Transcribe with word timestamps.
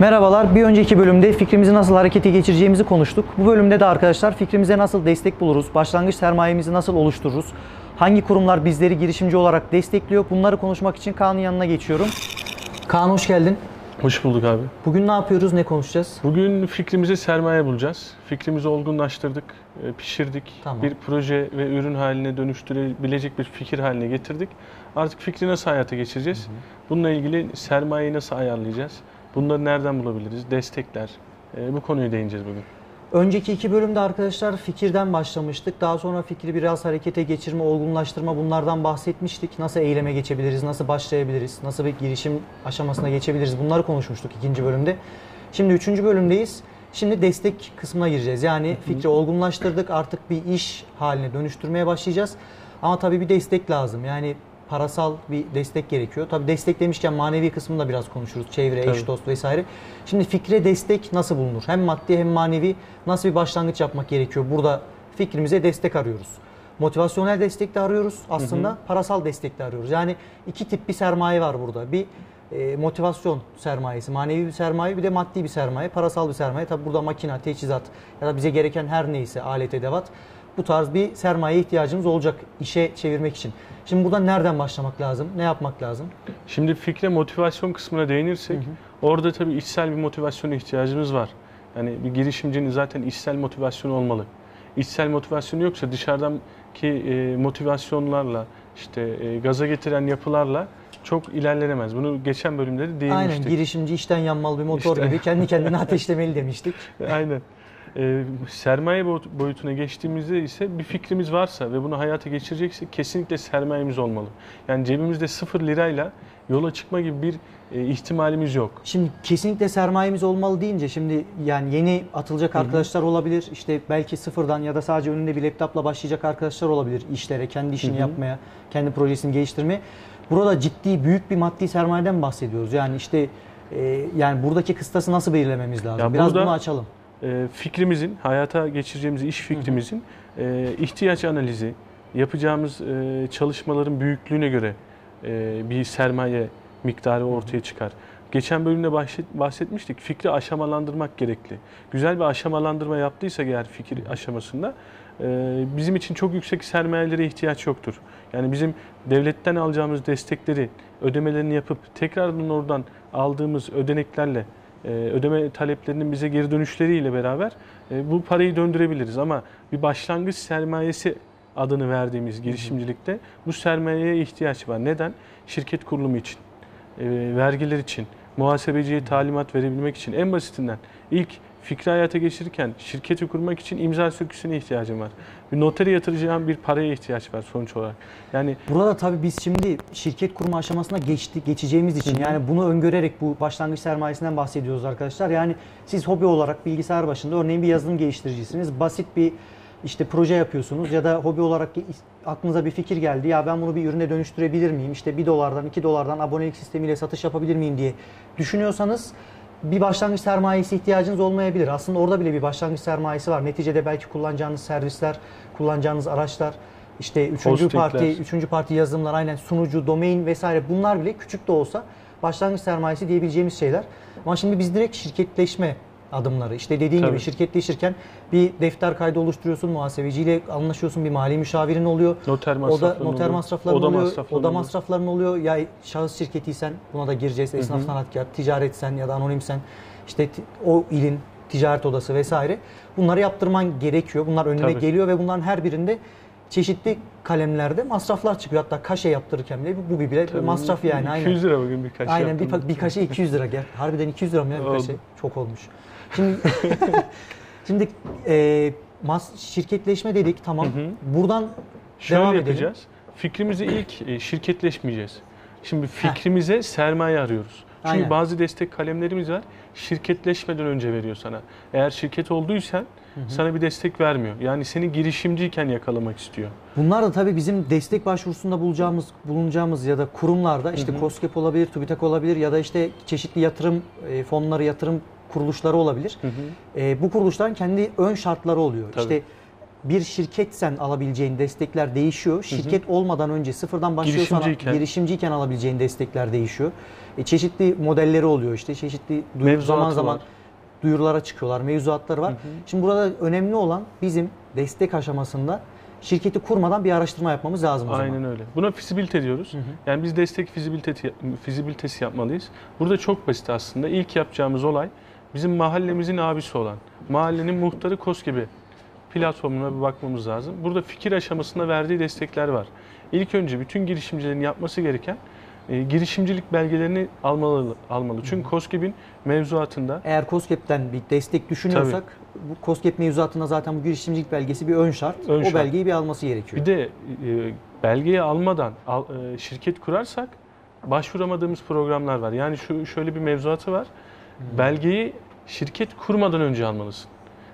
Merhabalar. 0.00 0.54
Bir 0.54 0.62
önceki 0.62 0.98
bölümde 0.98 1.32
fikrimizi 1.32 1.74
nasıl 1.74 1.94
harekete 1.94 2.30
geçireceğimizi 2.30 2.84
konuştuk. 2.84 3.24
Bu 3.38 3.46
bölümde 3.46 3.80
de 3.80 3.84
arkadaşlar 3.84 4.36
fikrimize 4.36 4.78
nasıl 4.78 5.04
destek 5.04 5.40
buluruz, 5.40 5.74
başlangıç 5.74 6.14
sermayemizi 6.14 6.72
nasıl 6.72 6.96
oluştururuz, 6.96 7.46
hangi 7.96 8.22
kurumlar 8.22 8.64
bizleri 8.64 8.98
girişimci 8.98 9.36
olarak 9.36 9.72
destekliyor 9.72 10.24
bunları 10.30 10.56
konuşmak 10.56 10.96
için 10.96 11.12
Kaan'ın 11.12 11.38
yanına 11.38 11.66
geçiyorum. 11.66 12.06
Kaan 12.88 13.10
hoş 13.10 13.26
geldin. 13.26 13.56
Hoş 14.02 14.24
bulduk 14.24 14.44
abi. 14.44 14.62
Bugün 14.86 15.06
ne 15.06 15.12
yapıyoruz, 15.12 15.52
ne 15.52 15.62
konuşacağız? 15.62 16.20
Bugün 16.22 16.66
fikrimize 16.66 17.16
sermaye 17.16 17.64
bulacağız. 17.64 18.10
Fikrimizi 18.26 18.68
olgunlaştırdık, 18.68 19.44
e, 19.86 19.92
pişirdik. 19.92 20.44
Tamam. 20.64 20.82
Bir 20.82 20.94
proje 21.06 21.48
ve 21.56 21.66
ürün 21.66 21.94
haline 21.94 22.36
dönüştürebilecek 22.36 23.38
bir 23.38 23.44
fikir 23.44 23.78
haline 23.78 24.06
getirdik. 24.06 24.48
Artık 24.96 25.20
fikri 25.20 25.48
nasıl 25.48 25.70
hayata 25.70 25.96
geçireceğiz? 25.96 26.48
Bununla 26.90 27.10
ilgili 27.10 27.56
sermayeyi 27.56 28.12
nasıl 28.12 28.36
ayarlayacağız? 28.36 28.92
Bunları 29.34 29.64
nereden 29.64 30.04
bulabiliriz? 30.04 30.50
Destekler. 30.50 31.10
E, 31.56 31.72
Bu 31.74 31.80
konuyu 31.80 32.12
değineceğiz 32.12 32.46
bugün. 32.46 32.62
Önceki 33.12 33.52
iki 33.52 33.72
bölümde 33.72 34.00
arkadaşlar 34.00 34.56
fikirden 34.56 35.12
başlamıştık. 35.12 35.80
Daha 35.80 35.98
sonra 35.98 36.22
fikri 36.22 36.54
biraz 36.54 36.84
harekete 36.84 37.22
geçirme, 37.22 37.62
olgunlaştırma 37.62 38.36
bunlardan 38.36 38.84
bahsetmiştik. 38.84 39.58
Nasıl 39.58 39.80
eyleme 39.80 40.12
geçebiliriz, 40.12 40.62
nasıl 40.62 40.88
başlayabiliriz, 40.88 41.58
nasıl 41.62 41.84
bir 41.84 41.98
girişim 41.98 42.32
aşamasına 42.64 43.08
geçebiliriz 43.08 43.58
bunları 43.58 43.82
konuşmuştuk 43.82 44.30
ikinci 44.38 44.64
bölümde. 44.64 44.96
Şimdi 45.52 45.72
üçüncü 45.74 46.04
bölümdeyiz. 46.04 46.60
Şimdi 46.92 47.22
destek 47.22 47.72
kısmına 47.76 48.08
gireceğiz. 48.08 48.42
Yani 48.42 48.76
fikri 48.86 49.08
olgunlaştırdık 49.08 49.90
artık 49.90 50.30
bir 50.30 50.44
iş 50.44 50.84
haline 50.98 51.32
dönüştürmeye 51.32 51.86
başlayacağız. 51.86 52.34
Ama 52.82 52.98
tabii 52.98 53.20
bir 53.20 53.28
destek 53.28 53.70
lazım. 53.70 54.04
Yani 54.04 54.34
parasal 54.70 55.14
bir 55.28 55.44
destek 55.54 55.88
gerekiyor. 55.88 56.26
Tabii 56.30 56.48
destek 56.48 56.80
demişken 56.80 57.12
manevi 57.12 57.50
kısmını 57.50 57.78
da 57.78 57.88
biraz 57.88 58.08
konuşuruz. 58.08 58.46
Çevre, 58.50 58.80
eş, 58.80 58.86
Tabii. 58.86 59.06
dost 59.06 59.28
vesaire. 59.28 59.64
Şimdi 60.06 60.24
fikre 60.24 60.64
destek 60.64 61.12
nasıl 61.12 61.36
bulunur? 61.36 61.62
Hem 61.66 61.80
maddi 61.80 62.18
hem 62.18 62.28
manevi 62.28 62.76
nasıl 63.06 63.28
bir 63.28 63.34
başlangıç 63.34 63.80
yapmak 63.80 64.08
gerekiyor? 64.08 64.46
Burada 64.50 64.80
fikrimize 65.16 65.62
destek 65.62 65.96
arıyoruz. 65.96 66.28
Motivasyonel 66.78 67.40
destek 67.40 67.74
de 67.74 67.80
arıyoruz 67.80 68.18
aslında. 68.30 68.78
Parasal 68.86 69.24
destek 69.24 69.58
de 69.58 69.64
arıyoruz. 69.64 69.90
Yani 69.90 70.16
iki 70.46 70.68
tip 70.68 70.88
bir 70.88 70.92
sermaye 70.92 71.40
var 71.40 71.60
burada. 71.60 71.92
Bir 71.92 72.04
e, 72.52 72.76
motivasyon 72.76 73.40
sermayesi, 73.56 74.10
manevi 74.10 74.46
bir 74.46 74.52
sermaye 74.52 74.96
bir 74.96 75.02
de 75.02 75.10
maddi 75.10 75.44
bir 75.44 75.48
sermaye, 75.48 75.88
parasal 75.88 76.28
bir 76.28 76.34
sermaye. 76.34 76.66
Tabi 76.66 76.84
burada 76.84 77.02
makina, 77.02 77.38
teçhizat 77.38 77.82
ya 78.20 78.28
da 78.28 78.36
bize 78.36 78.50
gereken 78.50 78.86
her 78.86 79.12
neyse 79.12 79.42
alet 79.42 79.74
edevat 79.74 80.04
bu 80.56 80.64
tarz 80.64 80.94
bir 80.94 81.14
sermaye 81.14 81.58
ihtiyacımız 81.58 82.06
olacak 82.06 82.34
işe 82.60 82.90
çevirmek 82.96 83.36
için. 83.36 83.52
Şimdi 83.90 84.04
burada 84.04 84.18
nereden 84.18 84.58
başlamak 84.58 85.00
lazım? 85.00 85.28
Ne 85.36 85.42
yapmak 85.42 85.82
lazım? 85.82 86.06
Şimdi 86.46 86.74
fikre 86.74 87.08
motivasyon 87.08 87.72
kısmına 87.72 88.08
değinirsek, 88.08 88.58
orada 89.02 89.32
tabii 89.32 89.54
içsel 89.54 89.90
bir 89.90 89.96
motivasyona 89.96 90.54
ihtiyacımız 90.54 91.14
var. 91.14 91.28
Yani 91.76 91.94
bir 92.04 92.14
girişimcinin 92.14 92.70
zaten 92.70 93.02
içsel 93.02 93.36
motivasyonu 93.36 93.94
olmalı. 93.94 94.24
İçsel 94.76 95.08
motivasyonu 95.08 95.62
yoksa 95.62 95.92
dışarıdaki 95.92 96.86
e, 96.86 97.36
motivasyonlarla, 97.36 98.46
işte 98.76 99.00
e, 99.00 99.38
gaza 99.38 99.66
getiren 99.66 100.06
yapılarla 100.06 100.68
çok 101.04 101.28
ilerlenemez. 101.28 101.96
Bunu 101.96 102.24
geçen 102.24 102.58
bölümde 102.58 102.82
de 102.88 103.00
değinmiştik. 103.00 103.32
Aynen 103.32 103.48
girişimci 103.48 103.94
işten 103.94 104.18
yanmalı 104.18 104.58
bir 104.58 104.64
motor 104.64 104.96
İşten- 104.96 105.08
gibi 105.08 105.18
kendi 105.18 105.46
kendine 105.46 105.78
ateşlemeli 105.84 106.34
demiştik. 106.34 106.74
Aynen. 107.12 107.42
Ee, 107.96 108.22
sermaye 108.48 109.02
boyut- 109.06 109.38
boyutuna 109.38 109.72
geçtiğimizde 109.72 110.42
ise 110.42 110.78
bir 110.78 110.84
fikrimiz 110.84 111.32
varsa 111.32 111.72
ve 111.72 111.82
bunu 111.82 111.98
hayata 111.98 112.30
geçireceksek 112.30 112.92
kesinlikle 112.92 113.38
sermayemiz 113.38 113.98
olmalı. 113.98 114.26
Yani 114.68 114.84
cebimizde 114.84 115.28
sıfır 115.28 115.60
lirayla 115.60 116.12
yola 116.48 116.70
çıkma 116.72 117.00
gibi 117.00 117.22
bir 117.22 117.34
e, 117.72 117.84
ihtimalimiz 117.86 118.54
yok. 118.54 118.70
Şimdi 118.84 119.10
kesinlikle 119.22 119.68
sermayemiz 119.68 120.22
olmalı 120.22 120.60
deyince 120.60 120.88
şimdi 120.88 121.24
yani 121.44 121.74
yeni 121.74 122.04
atılacak 122.14 122.56
arkadaşlar 122.56 123.02
olabilir. 123.02 123.44
İşte 123.52 123.80
belki 123.90 124.16
sıfırdan 124.16 124.58
ya 124.58 124.74
da 124.74 124.82
sadece 124.82 125.10
önünde 125.10 125.36
bir 125.36 125.42
laptopla 125.42 125.84
başlayacak 125.84 126.24
arkadaşlar 126.24 126.68
olabilir 126.68 127.02
işlere, 127.12 127.46
kendi 127.46 127.74
işini 127.74 127.98
yapmaya, 127.98 128.38
kendi 128.70 128.90
projesini 128.90 129.32
geliştirmeye. 129.32 129.80
Burada 130.30 130.60
ciddi 130.60 131.04
büyük 131.04 131.30
bir 131.30 131.36
maddi 131.36 131.68
sermayeden 131.68 132.22
bahsediyoruz. 132.22 132.72
Yani 132.72 132.96
işte 132.96 133.26
e, 133.72 134.06
yani 134.16 134.42
buradaki 134.42 134.74
kıstası 134.74 135.12
nasıl 135.12 135.34
belirlememiz 135.34 135.86
lazım? 135.86 136.00
Ya 136.00 136.12
Biraz 136.12 136.26
burada- 136.34 136.42
bunu 136.42 136.50
açalım. 136.52 136.86
Ee, 137.22 137.46
fikrimizin, 137.52 138.18
hayata 138.22 138.68
geçireceğimiz 138.68 139.22
iş 139.22 139.40
fikrimizin 139.40 140.02
e, 140.38 140.66
ihtiyaç 140.78 141.24
analizi, 141.24 141.74
yapacağımız 142.14 142.80
e, 142.80 143.26
çalışmaların 143.30 144.00
büyüklüğüne 144.00 144.48
göre 144.48 144.74
e, 145.24 145.60
bir 145.70 145.84
sermaye 145.84 146.46
miktarı 146.84 147.24
ortaya 147.26 147.60
çıkar. 147.60 147.92
Geçen 148.32 148.64
bölümde 148.64 148.92
bahset, 148.92 149.24
bahsetmiştik. 149.34 150.00
Fikri 150.00 150.30
aşamalandırmak 150.30 151.16
gerekli. 151.16 151.56
Güzel 151.90 152.16
bir 152.16 152.24
aşamalandırma 152.24 152.96
yaptıysak 152.96 153.46
eğer 153.46 153.66
fikir 153.68 153.98
aşamasında 154.10 154.74
bizim 155.76 155.96
için 155.96 156.14
çok 156.14 156.34
yüksek 156.34 156.64
sermayelere 156.64 157.26
ihtiyaç 157.26 157.66
yoktur. 157.66 158.00
Yani 158.32 158.52
bizim 158.52 158.74
devletten 159.06 159.56
alacağımız 159.56 160.06
destekleri, 160.06 160.68
ödemelerini 161.02 161.54
yapıp 161.54 161.78
tekrardan 161.94 162.50
oradan 162.50 162.84
aldığımız 163.12 163.70
ödeneklerle 163.70 164.44
ödeme 164.88 165.50
taleplerinin 165.50 166.12
bize 166.12 166.28
geri 166.28 166.50
dönüşleriyle 166.50 167.12
beraber 167.12 167.52
e, 167.90 168.10
bu 168.10 168.22
parayı 168.22 168.56
döndürebiliriz. 168.56 169.18
Ama 169.18 169.42
bir 169.72 169.82
başlangıç 169.82 170.34
sermayesi 170.34 171.14
adını 171.56 171.90
verdiğimiz 171.90 172.42
girişimcilikte 172.42 173.18
bu 173.46 173.52
sermayeye 173.52 174.20
ihtiyaç 174.20 174.68
var. 174.68 174.84
Neden? 174.84 175.14
Şirket 175.46 175.84
kurulumu 175.84 176.16
için, 176.16 176.38
e, 176.98 177.06
vergiler 177.36 177.78
için, 177.78 178.06
muhasebeciye 178.36 179.04
talimat 179.04 179.54
verebilmek 179.54 179.96
için 179.96 180.12
en 180.12 180.32
basitinden 180.32 180.78
ilk 181.10 181.28
fikri 181.62 181.90
hayata 181.90 182.18
geçirirken 182.18 182.74
şirketi 182.78 183.28
kurmak 183.28 183.60
için 183.60 183.78
imza 183.78 184.10
söküsüne 184.10 184.56
ihtiyacım 184.56 185.00
var. 185.00 185.10
Bir 185.52 185.60
notere 185.60 185.90
yatıracağım 185.90 186.48
bir 186.48 186.56
paraya 186.56 186.92
ihtiyaç 186.92 187.34
var 187.34 187.42
sonuç 187.42 187.76
olarak. 187.76 187.96
Yani 188.32 188.56
Burada 188.68 188.96
tabii 188.96 189.22
biz 189.22 189.42
şimdi 189.42 189.76
şirket 189.92 190.34
kurma 190.34 190.58
aşamasına 190.58 190.98
geçti, 190.98 191.42
geçeceğimiz 191.46 191.96
için 191.96 192.18
yani 192.18 192.48
bunu 192.48 192.68
öngörerek 192.68 193.20
bu 193.20 193.36
başlangıç 193.40 193.80
sermayesinden 193.80 194.36
bahsediyoruz 194.36 194.84
arkadaşlar. 194.84 195.30
Yani 195.30 195.54
siz 195.86 196.08
hobi 196.08 196.24
olarak 196.24 196.66
bilgisayar 196.66 197.06
başında 197.06 197.36
örneğin 197.36 197.62
bir 197.62 197.68
yazılım 197.68 197.98
geliştiricisiniz. 197.98 198.80
Basit 198.80 199.06
bir 199.16 199.32
işte 199.84 200.04
proje 200.04 200.34
yapıyorsunuz 200.34 200.92
ya 200.92 201.04
da 201.04 201.14
hobi 201.14 201.40
olarak 201.40 201.68
aklınıza 202.26 202.64
bir 202.64 202.70
fikir 202.70 202.96
geldi. 202.96 203.28
Ya 203.28 203.46
ben 203.46 203.62
bunu 203.62 203.76
bir 203.76 203.84
ürüne 203.84 204.10
dönüştürebilir 204.10 204.70
miyim? 204.70 204.92
İşte 204.92 205.16
1 205.16 205.26
dolardan 205.26 205.66
2 205.66 205.82
dolardan 205.82 206.18
abonelik 206.18 206.56
sistemiyle 206.56 206.96
satış 206.96 207.24
yapabilir 207.24 207.56
miyim 207.56 207.78
diye 207.78 207.92
düşünüyorsanız 208.38 209.12
bir 209.62 209.80
başlangıç 209.80 210.20
sermayesi 210.20 210.76
ihtiyacınız 210.76 211.20
olmayabilir. 211.20 211.68
Aslında 211.68 211.98
orada 211.98 212.20
bile 212.20 212.32
bir 212.32 212.42
başlangıç 212.42 212.80
sermayesi 212.80 213.30
var. 213.30 213.44
Neticede 213.44 213.86
belki 213.86 214.06
kullanacağınız 214.06 214.60
servisler, 214.60 215.18
kullanacağınız 215.56 216.06
araçlar, 216.08 216.54
işte 217.00 217.28
üçüncü 217.28 217.64
Hostingler. 217.64 217.90
parti, 217.90 218.12
üçüncü 218.12 218.46
parti 218.46 218.74
yazılımlar, 218.74 219.14
aynen 219.14 219.36
sunucu, 219.36 219.86
domain 219.86 220.26
vesaire 220.26 220.62
bunlar 220.68 221.00
bile 221.02 221.12
küçük 221.12 221.48
de 221.48 221.52
olsa 221.52 221.84
başlangıç 222.22 222.60
sermayesi 222.60 223.08
diyebileceğimiz 223.08 223.58
şeyler. 223.58 223.84
Ama 224.26 224.36
şimdi 224.36 224.58
biz 224.58 224.74
direkt 224.74 224.96
şirketleşme 224.96 225.76
adımları. 226.12 226.54
İşte 226.54 226.80
dediğin 226.80 227.02
Tabii. 227.02 227.10
gibi 227.10 227.20
şirketleşirken 227.20 227.94
bir 228.32 228.52
defter 228.60 228.98
kaydı 228.98 229.20
oluşturuyorsun, 229.20 229.70
muhasebeciyle 229.70 230.40
anlaşıyorsun, 230.50 231.04
bir 231.04 231.10
mali 231.10 231.38
müşavirin 231.38 231.84
oluyor. 231.84 232.16
noter 232.26 232.56
O 232.56 232.80
da 232.80 232.88
noter 232.88 233.04
oluyor, 233.04 233.30
masrafların 233.30 233.78
oda 233.78 233.86
oluyor, 233.86 234.12
oda 234.12 234.36
oluyor. 234.36 234.52
masrafların 234.52 235.06
oluyor. 235.06 235.36
Ya 235.36 235.58
şahıs 235.84 236.18
şirketiysen 236.18 236.72
buna 236.92 237.06
da 237.06 237.14
gireceğiz. 237.14 237.54
Esnaf 237.54 237.82
sanatkar, 237.82 238.26
ticaretsen 238.36 238.96
ya 238.96 239.08
da 239.08 239.14
anonimsen 239.14 239.60
işte 240.08 240.28
o 240.66 240.84
ilin 240.90 241.20
ticaret 241.48 241.86
odası 241.86 242.14
vesaire. 242.14 242.58
Bunları 242.96 243.20
yaptırman 243.20 243.78
gerekiyor. 243.80 244.26
Bunlar 244.26 244.46
önüne 244.46 244.62
Tabii. 244.62 244.78
geliyor 244.78 245.08
ve 245.08 245.18
bunların 245.18 245.42
her 245.42 245.64
birinde 245.64 245.98
çeşitli 246.50 246.98
kalemlerde 247.24 247.82
masraflar 247.82 248.38
çıkıyor. 248.38 248.62
Hatta 248.62 248.82
kaşe 248.82 249.08
yaptırırken 249.08 249.64
bile 249.64 249.76
bu 249.90 250.00
bir 250.00 250.10
bile 250.10 250.26
Tabii, 250.26 250.40
masraf 250.40 250.84
yani. 250.84 251.10
Aynen. 251.10 251.24
200 251.24 251.44
lira 251.44 251.58
bugün 251.58 251.84
bir 251.84 251.90
kaşe 251.90 252.10
Aynen 252.10 252.38
bir, 252.38 252.68
bir 252.68 252.78
kaşe 252.78 253.02
200 253.02 253.34
lira 253.34 253.46
gel. 253.46 253.64
Harbiden 253.76 254.08
200 254.08 254.34
lira 254.34 254.44
mı 254.44 254.54
ya 254.54 254.60
bir 254.60 254.78
kaşe? 254.78 254.96
Çok 255.22 255.36
olmuş. 255.36 255.60
Şimdi 256.16 256.38
şimdi 257.66 257.88
e, 258.26 258.72
mas 259.02 259.36
şirketleşme 259.36 260.14
dedik 260.14 260.44
tamam. 260.44 260.66
Buradan 261.02 261.48
Şöyle 261.98 262.20
devam 262.20 262.34
edelim. 262.34 262.46
yapacağız. 262.46 262.78
Fikrimizi 263.16 263.64
ilk 263.64 264.08
e, 264.08 264.20
şirketleşmeyeceğiz. 264.20 265.16
Şimdi 265.62 265.86
fikrimize 265.86 266.62
sermaye 266.62 267.18
arıyoruz. 267.20 267.64
Çünkü 267.82 267.96
Aynen. 267.96 268.10
bazı 268.10 268.38
destek 268.38 268.72
kalemlerimiz 268.72 269.30
var. 269.30 269.42
Şirketleşmeden 269.74 270.66
önce 270.66 270.92
veriyor 270.92 271.14
sana. 271.14 271.40
Eğer 271.74 271.90
şirket 271.90 272.30
olduysan 272.30 272.84
sana 273.28 273.54
bir 273.54 273.60
destek 273.60 274.00
vermiyor. 274.00 274.40
Yani 274.40 274.64
seni 274.64 274.92
girişimciyken 274.92 275.68
yakalamak 275.68 276.18
istiyor. 276.18 276.50
Bunlar 276.76 277.02
da 277.02 277.12
tabii 277.12 277.36
bizim 277.36 277.70
destek 277.70 278.06
başvurusunda 278.06 278.60
bulacağımız, 278.60 279.06
bulunacağımız 279.24 279.86
ya 279.86 279.98
da 279.98 280.06
kurumlarda 280.06 280.72
işte 280.72 280.92
COSGAP 281.00 281.36
olabilir, 281.36 281.66
TÜBİTAK 281.66 282.02
olabilir 282.02 282.36
ya 282.36 282.52
da 282.52 282.58
işte 282.58 282.88
çeşitli 283.06 283.40
yatırım 283.40 283.82
e, 284.10 284.24
fonları, 284.24 284.64
yatırım 284.64 285.00
kuruluşları 285.32 285.76
olabilir. 285.76 286.18
E, 286.76 287.02
bu 287.02 287.10
kuruluşların 287.10 287.54
kendi 287.54 287.90
ön 287.98 288.14
şartları 288.14 288.60
oluyor. 288.60 288.92
Tabii. 288.92 289.02
İşte 289.02 289.22
bir 289.84 290.00
şirketsen 290.00 290.76
alabileceğin 290.76 291.38
destekler 291.38 291.94
değişiyor. 291.94 292.42
Şirket 292.42 292.82
olmadan 292.88 293.30
önce 293.30 293.52
sıfırdan 293.52 293.96
başlıyorsan 293.96 294.38
Girişimciyken. 294.38 294.74
girişimciyken 294.74 295.30
alabileceğin 295.32 295.78
destekler 295.78 296.32
değişiyor. 296.32 296.72
E, 297.18 297.22
çeşitli 297.22 297.74
modelleri 297.84 298.24
oluyor 298.26 298.54
işte. 298.54 298.74
Çeşitli 298.74 299.14
duyu- 299.38 299.44
Mevzuatı 299.44 299.66
zaman 299.66 299.90
zaman 299.90 300.14
var. 300.14 300.22
duyurulara 300.82 301.20
çıkıyorlar. 301.20 301.60
Mevzuatları 301.60 302.20
var. 302.22 302.34
Şimdi 302.66 302.82
burada 302.82 303.10
önemli 303.20 303.54
olan 303.54 303.82
bizim 304.02 304.30
destek 304.56 304.94
aşamasında 304.94 305.60
şirketi 306.00 306.38
kurmadan 306.38 306.84
bir 306.84 306.92
araştırma 306.92 307.30
yapmamız 307.30 307.64
lazım 307.64 307.88
o 307.88 307.92
zaman. 307.92 308.04
Aynen 308.04 308.24
öyle. 308.24 308.42
Buna 308.54 308.70
fizibilite 308.70 309.22
diyoruz. 309.22 309.54
Yani 309.86 310.02
biz 310.02 310.16
destek 310.16 310.48
fizibilitesi, 310.48 311.12
fizibilitesi 311.42 312.04
yapmalıyız. 312.04 312.48
Burada 312.80 312.96
çok 312.96 313.28
basit 313.28 313.50
aslında. 313.50 313.88
İlk 313.88 314.16
yapacağımız 314.16 314.64
olay 314.64 314.88
bizim 315.34 315.56
mahallemizin 315.56 316.16
abisi 316.16 316.58
olan, 316.58 316.76
mahallenin 317.08 317.54
muhtarı 317.54 317.96
KOSGEB'i 317.96 318.46
platformuna 319.14 319.76
bir 319.76 319.80
bakmamız 319.80 320.28
lazım. 320.28 320.54
Burada 320.64 320.82
fikir 320.82 321.12
aşamasında 321.12 321.68
verdiği 321.68 321.98
destekler 321.98 322.48
var. 322.48 322.66
İlk 323.12 323.34
önce 323.34 323.60
bütün 323.60 323.86
girişimcilerin 323.86 324.40
yapması 324.40 324.80
gereken 324.80 325.16
e, 325.68 325.82
girişimcilik 325.82 326.52
belgelerini 326.52 327.06
almalı. 327.24 327.74
almalı. 327.90 328.20
Çünkü 328.24 328.48
KOSGEB'in 328.50 328.94
mevzuatında 329.24 330.00
Eğer 330.04 330.28
COSGAP'ten 330.30 330.92
bir 330.92 331.00
destek 331.10 331.50
düşünüyorsak 331.50 332.04
bu 332.34 332.66
COSGAP 332.66 332.98
mevzuatında 332.98 333.46
zaten 333.46 333.78
bu 333.78 333.82
girişimcilik 333.82 334.32
belgesi 334.32 334.68
bir 334.68 334.74
ön 334.74 334.90
şart. 334.90 335.16
Ön 335.28 335.40
o 335.40 335.44
şart. 335.44 335.54
belgeyi 335.54 335.86
bir 335.86 335.92
alması 335.92 336.26
gerekiyor. 336.26 336.62
Bir 336.62 336.66
de 336.66 336.82
e, 336.82 336.88
belgeyi 337.82 338.22
almadan 338.22 338.72
al- 338.86 339.04
e, 339.34 339.38
şirket 339.38 339.80
kurarsak 339.80 340.28
başvuramadığımız 340.86 341.62
programlar 341.68 342.18
var. 342.18 342.32
Yani 342.32 342.58
şu 342.58 342.86
şöyle 342.86 343.14
bir 343.14 343.20
mevzuatı 343.20 343.72
var. 343.72 343.86
Belgeyi 344.58 345.12
şirket 345.46 345.88
kurmadan 345.96 346.40
önce 346.40 346.66
almalısın. 346.66 347.10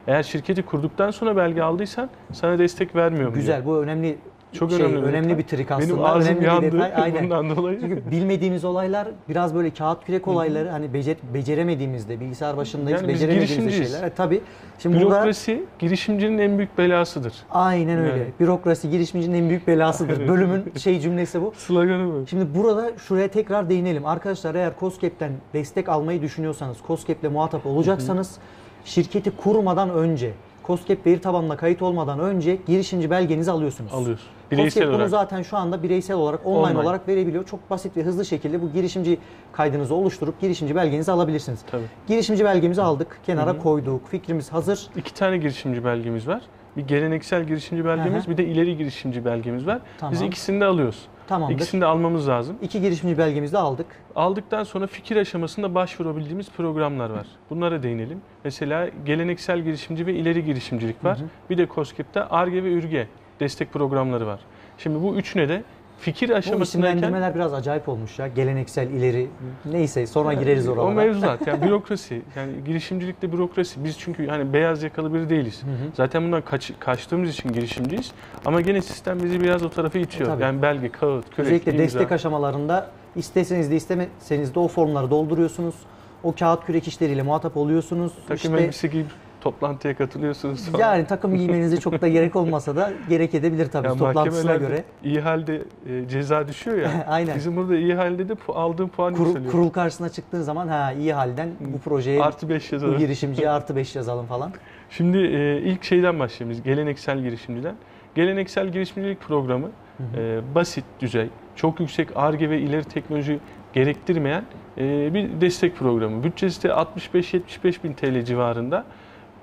Eğer 0.06 0.22
şirketi 0.22 0.62
kurduktan 0.62 1.10
sonra 1.10 1.36
belge 1.36 1.62
aldıysan 1.62 2.10
sana 2.32 2.58
destek 2.58 2.96
vermiyorum. 2.96 3.34
diyor. 3.34 3.42
Güzel 3.42 3.64
bu 3.64 3.78
önemli 3.82 4.18
Çok 4.58 4.70
şey, 4.70 4.80
önemli 4.80 4.96
bir 4.96 5.02
önemli 5.02 5.24
detay. 5.28 5.38
bir 5.38 5.42
trik 5.42 5.70
aslında. 5.70 5.92
Benim 5.94 6.04
ağzım 6.04 6.32
önemli 6.32 6.46
yandı 6.46 6.66
bir 6.66 6.72
detay. 6.72 6.92
Aynen. 6.96 7.24
bundan 7.24 7.56
dolayı. 7.56 7.80
Çünkü 7.80 8.10
bilmediğimiz 8.10 8.64
olaylar 8.64 9.08
biraz 9.28 9.54
böyle 9.54 9.70
kağıt 9.70 10.04
kürek 10.04 10.28
olayları 10.28 10.68
hani 10.68 10.94
becer, 10.94 11.16
beceremediğimizde 11.34 12.20
bilgisayar 12.20 12.56
başındayız 12.56 13.00
Yani 13.02 13.08
biz 13.08 13.14
beceremediğimiz 13.14 13.50
girişimciyiz. 13.50 13.92
şeyler. 13.92 14.06
E, 14.06 14.10
tabii. 14.10 14.40
Şimdi 14.78 14.96
burada 14.96 15.14
Bürokrasi 15.14 15.64
girişimcinin 15.78 16.38
en 16.38 16.58
büyük 16.58 16.78
belasıdır. 16.78 17.34
aynen 17.50 17.98
öyle. 17.98 18.08
Yani. 18.10 18.24
Bürokrasi 18.40 18.90
girişimcinin 18.90 19.42
en 19.42 19.48
büyük 19.48 19.66
belasıdır. 19.66 20.28
Bölümün 20.28 20.72
şey 20.78 21.00
cümlesi 21.00 21.42
bu. 21.42 21.52
Sloganı 21.56 22.06
bu. 22.12 22.26
Şimdi 22.26 22.54
burada 22.54 22.90
şuraya 22.98 23.28
tekrar 23.28 23.70
değinelim. 23.70 24.06
Arkadaşlar 24.06 24.54
eğer 24.54 24.72
COSGAP'ten 24.80 25.32
destek 25.54 25.88
almayı 25.88 26.22
düşünüyorsanız, 26.22 26.76
COSGAP'le 26.86 27.30
muhatap 27.32 27.66
olacaksanız 27.66 28.38
şirketi 28.84 29.30
kurmadan 29.30 29.90
önce, 29.90 30.32
COSGAP 30.66 31.06
veri 31.06 31.20
tabanına 31.20 31.56
kayıt 31.56 31.82
olmadan 31.82 32.20
önce 32.20 32.58
girişimci 32.66 33.10
belgenizi 33.10 33.50
alıyorsunuz. 33.50 33.92
Alıyorsun. 33.94 34.26
Bireysel 34.50 34.70
COSGAP 34.70 34.86
bunu 34.88 34.94
olarak. 34.96 35.10
zaten 35.10 35.42
şu 35.42 35.56
anda 35.56 35.82
bireysel 35.82 36.16
olarak, 36.16 36.46
online, 36.46 36.58
Online. 36.60 36.78
olarak 36.78 37.08
verebiliyor. 37.08 37.44
Çok 37.44 37.70
basit 37.70 37.96
ve 37.96 38.02
hızlı 38.02 38.24
şekilde 38.24 38.62
bu 38.62 38.72
girişimci 38.72 39.18
kaydınızı 39.52 39.94
oluşturup 39.94 40.40
girişimci 40.40 40.76
belgenizi 40.76 41.12
alabilirsiniz. 41.12 41.60
Tabii. 41.70 41.82
Girişimci 42.08 42.44
belgemizi 42.44 42.82
aldık, 42.82 43.20
kenara 43.26 43.58
koyduk, 43.58 44.08
fikrimiz 44.08 44.52
hazır. 44.52 44.86
İki 44.96 45.14
tane 45.14 45.36
girişimci 45.38 45.84
belgemiz 45.84 46.28
var. 46.28 46.42
Bir 46.76 46.86
geleneksel 46.86 47.44
girişimci 47.44 47.84
belgemiz, 47.84 48.22
Hı 48.24 48.26
hı. 48.26 48.32
bir 48.32 48.36
de 48.36 48.44
ileri 48.46 48.76
girişimci 48.76 49.24
belgemiz 49.24 49.66
var. 49.66 49.78
Biz 49.84 50.00
Tamam. 50.00 50.24
ikisini 50.24 50.60
de 50.60 50.64
alıyoruz. 50.64 51.02
Tamamdır. 51.28 51.54
İkisini 51.54 51.80
de 51.80 51.86
almamız 51.86 52.28
lazım. 52.28 52.56
İki 52.62 52.80
girişimci 52.80 53.18
belgemizi 53.18 53.58
aldık. 53.58 53.86
Aldıktan 54.16 54.64
sonra 54.64 54.86
fikir 54.86 55.16
aşamasında 55.16 55.74
başvurabildiğimiz 55.74 56.50
programlar 56.50 57.10
var. 57.10 57.26
Bunlara 57.50 57.82
değinelim. 57.82 58.20
Mesela 58.44 58.88
geleneksel 59.06 59.60
girişimci 59.60 60.06
ve 60.06 60.14
ileri 60.14 60.44
girişimcilik 60.44 61.04
var. 61.04 61.18
Bir 61.50 61.58
de 61.58 61.66
COSGAP'te 61.74 62.24
ARGE 62.24 62.64
ve 62.64 62.72
ÜRGE 62.72 63.08
destek 63.40 63.72
programları 63.72 64.26
var. 64.26 64.40
Şimdi 64.78 65.02
bu 65.02 65.14
üçüne 65.16 65.48
de 65.48 65.62
fikir 65.98 66.28
Bu 66.28 66.34
aşamasındayken 66.34 66.96
isimlendirmeler 66.96 67.34
biraz 67.34 67.54
acayip 67.54 67.88
olmuş 67.88 68.18
ya. 68.18 68.28
Geleneksel, 68.28 68.90
ileri, 68.90 69.28
neyse 69.64 70.06
sonra 70.06 70.32
gireriz 70.32 70.68
oralara. 70.68 70.86
o 70.86 70.92
mevzuat 70.92 71.46
yani 71.46 71.62
bürokrasi 71.62 72.22
yani 72.36 72.52
girişimcilikte 72.66 73.32
bürokrasi 73.32 73.84
biz 73.84 73.98
çünkü 73.98 74.28
hani 74.28 74.52
beyaz 74.52 74.82
yakalı 74.82 75.14
biri 75.14 75.30
değiliz. 75.30 75.62
Hı 75.62 75.70
hı. 75.70 75.90
Zaten 75.94 76.22
bundan 76.22 76.42
kaç, 76.42 76.72
kaçtığımız 76.80 77.30
için 77.30 77.52
girişimciyiz 77.52 78.12
ama 78.44 78.60
gene 78.60 78.82
sistem 78.82 79.22
bizi 79.22 79.40
biraz 79.40 79.62
o 79.62 79.70
tarafa 79.70 79.98
itiyor. 79.98 80.30
Tabii. 80.30 80.42
yani 80.42 80.62
belge, 80.62 80.88
kağıt, 80.88 81.30
kürek, 81.30 81.46
Özellikle 81.46 81.72
imza. 81.72 81.84
destek 81.84 82.12
aşamalarında 82.12 82.90
isteseniz 83.16 83.70
de 83.70 83.76
istemeseniz 83.76 84.54
de 84.54 84.58
o 84.58 84.68
formları 84.68 85.10
dolduruyorsunuz. 85.10 85.74
O 86.22 86.34
kağıt 86.34 86.66
kürek 86.66 86.88
işleriyle 86.88 87.22
muhatap 87.22 87.56
oluyorsunuz. 87.56 88.12
Takım 88.28 88.52
İşte 88.54 88.64
elbise 88.64 88.88
giyip 88.88 89.06
toplantıya 89.50 89.96
katılıyorsunuz 89.96 90.64
falan. 90.68 90.80
yani 90.82 91.06
takım 91.06 91.36
giymenize 91.36 91.76
çok 91.76 92.00
da 92.00 92.08
gerek 92.08 92.36
olmasa 92.36 92.76
da 92.76 92.92
gerek 93.08 93.34
edebilir 93.34 93.66
tabii 93.66 93.86
Yani 93.86 93.98
toplantısına 93.98 94.56
göre. 94.56 94.84
iyi 95.04 95.20
halde 95.20 95.56
e, 95.90 96.08
ceza 96.08 96.48
düşüyor 96.48 96.76
ya. 96.78 96.90
Aynen. 97.08 97.36
Bizim 97.36 97.56
burada 97.56 97.76
iyi 97.76 97.94
halde 97.94 98.28
de 98.28 98.34
aldığım 98.48 98.88
puan 98.88 99.14
Kurul, 99.14 99.26
yükseliyor. 99.26 99.52
kurul 99.52 99.70
karşısına 99.70 100.08
çıktığın 100.08 100.42
zaman 100.42 100.68
ha 100.68 100.92
iyi 100.92 101.12
halden 101.12 101.48
bu 101.60 101.78
projeye 101.78 102.22
Artı 102.22 102.48
5 102.48 102.70
bu 102.70 102.74
yazarım. 102.74 102.98
girişimciye 102.98 103.50
artı 103.50 103.76
5 103.76 103.96
yazalım 103.96 104.26
falan. 104.26 104.52
Şimdi 104.90 105.18
e, 105.18 105.58
ilk 105.60 105.84
şeyden 105.84 106.18
başlayalım 106.18 106.62
geleneksel 106.64 107.20
girişimciden. 107.20 107.74
Geleneksel 108.14 108.68
girişimcilik 108.68 109.20
programı 109.20 109.68
e, 110.16 110.40
basit 110.54 110.84
düzey, 111.00 111.28
çok 111.56 111.80
yüksek 111.80 112.08
ARGE 112.16 112.50
ve 112.50 112.58
ileri 112.60 112.84
teknoloji 112.84 113.38
gerektirmeyen 113.72 114.44
e, 114.78 115.14
bir 115.14 115.40
destek 115.40 115.76
programı. 115.76 116.24
Bütçesi 116.24 116.62
de 116.62 116.68
65-75 116.68 117.84
bin 117.84 117.92
TL 117.92 118.24
civarında. 118.24 118.84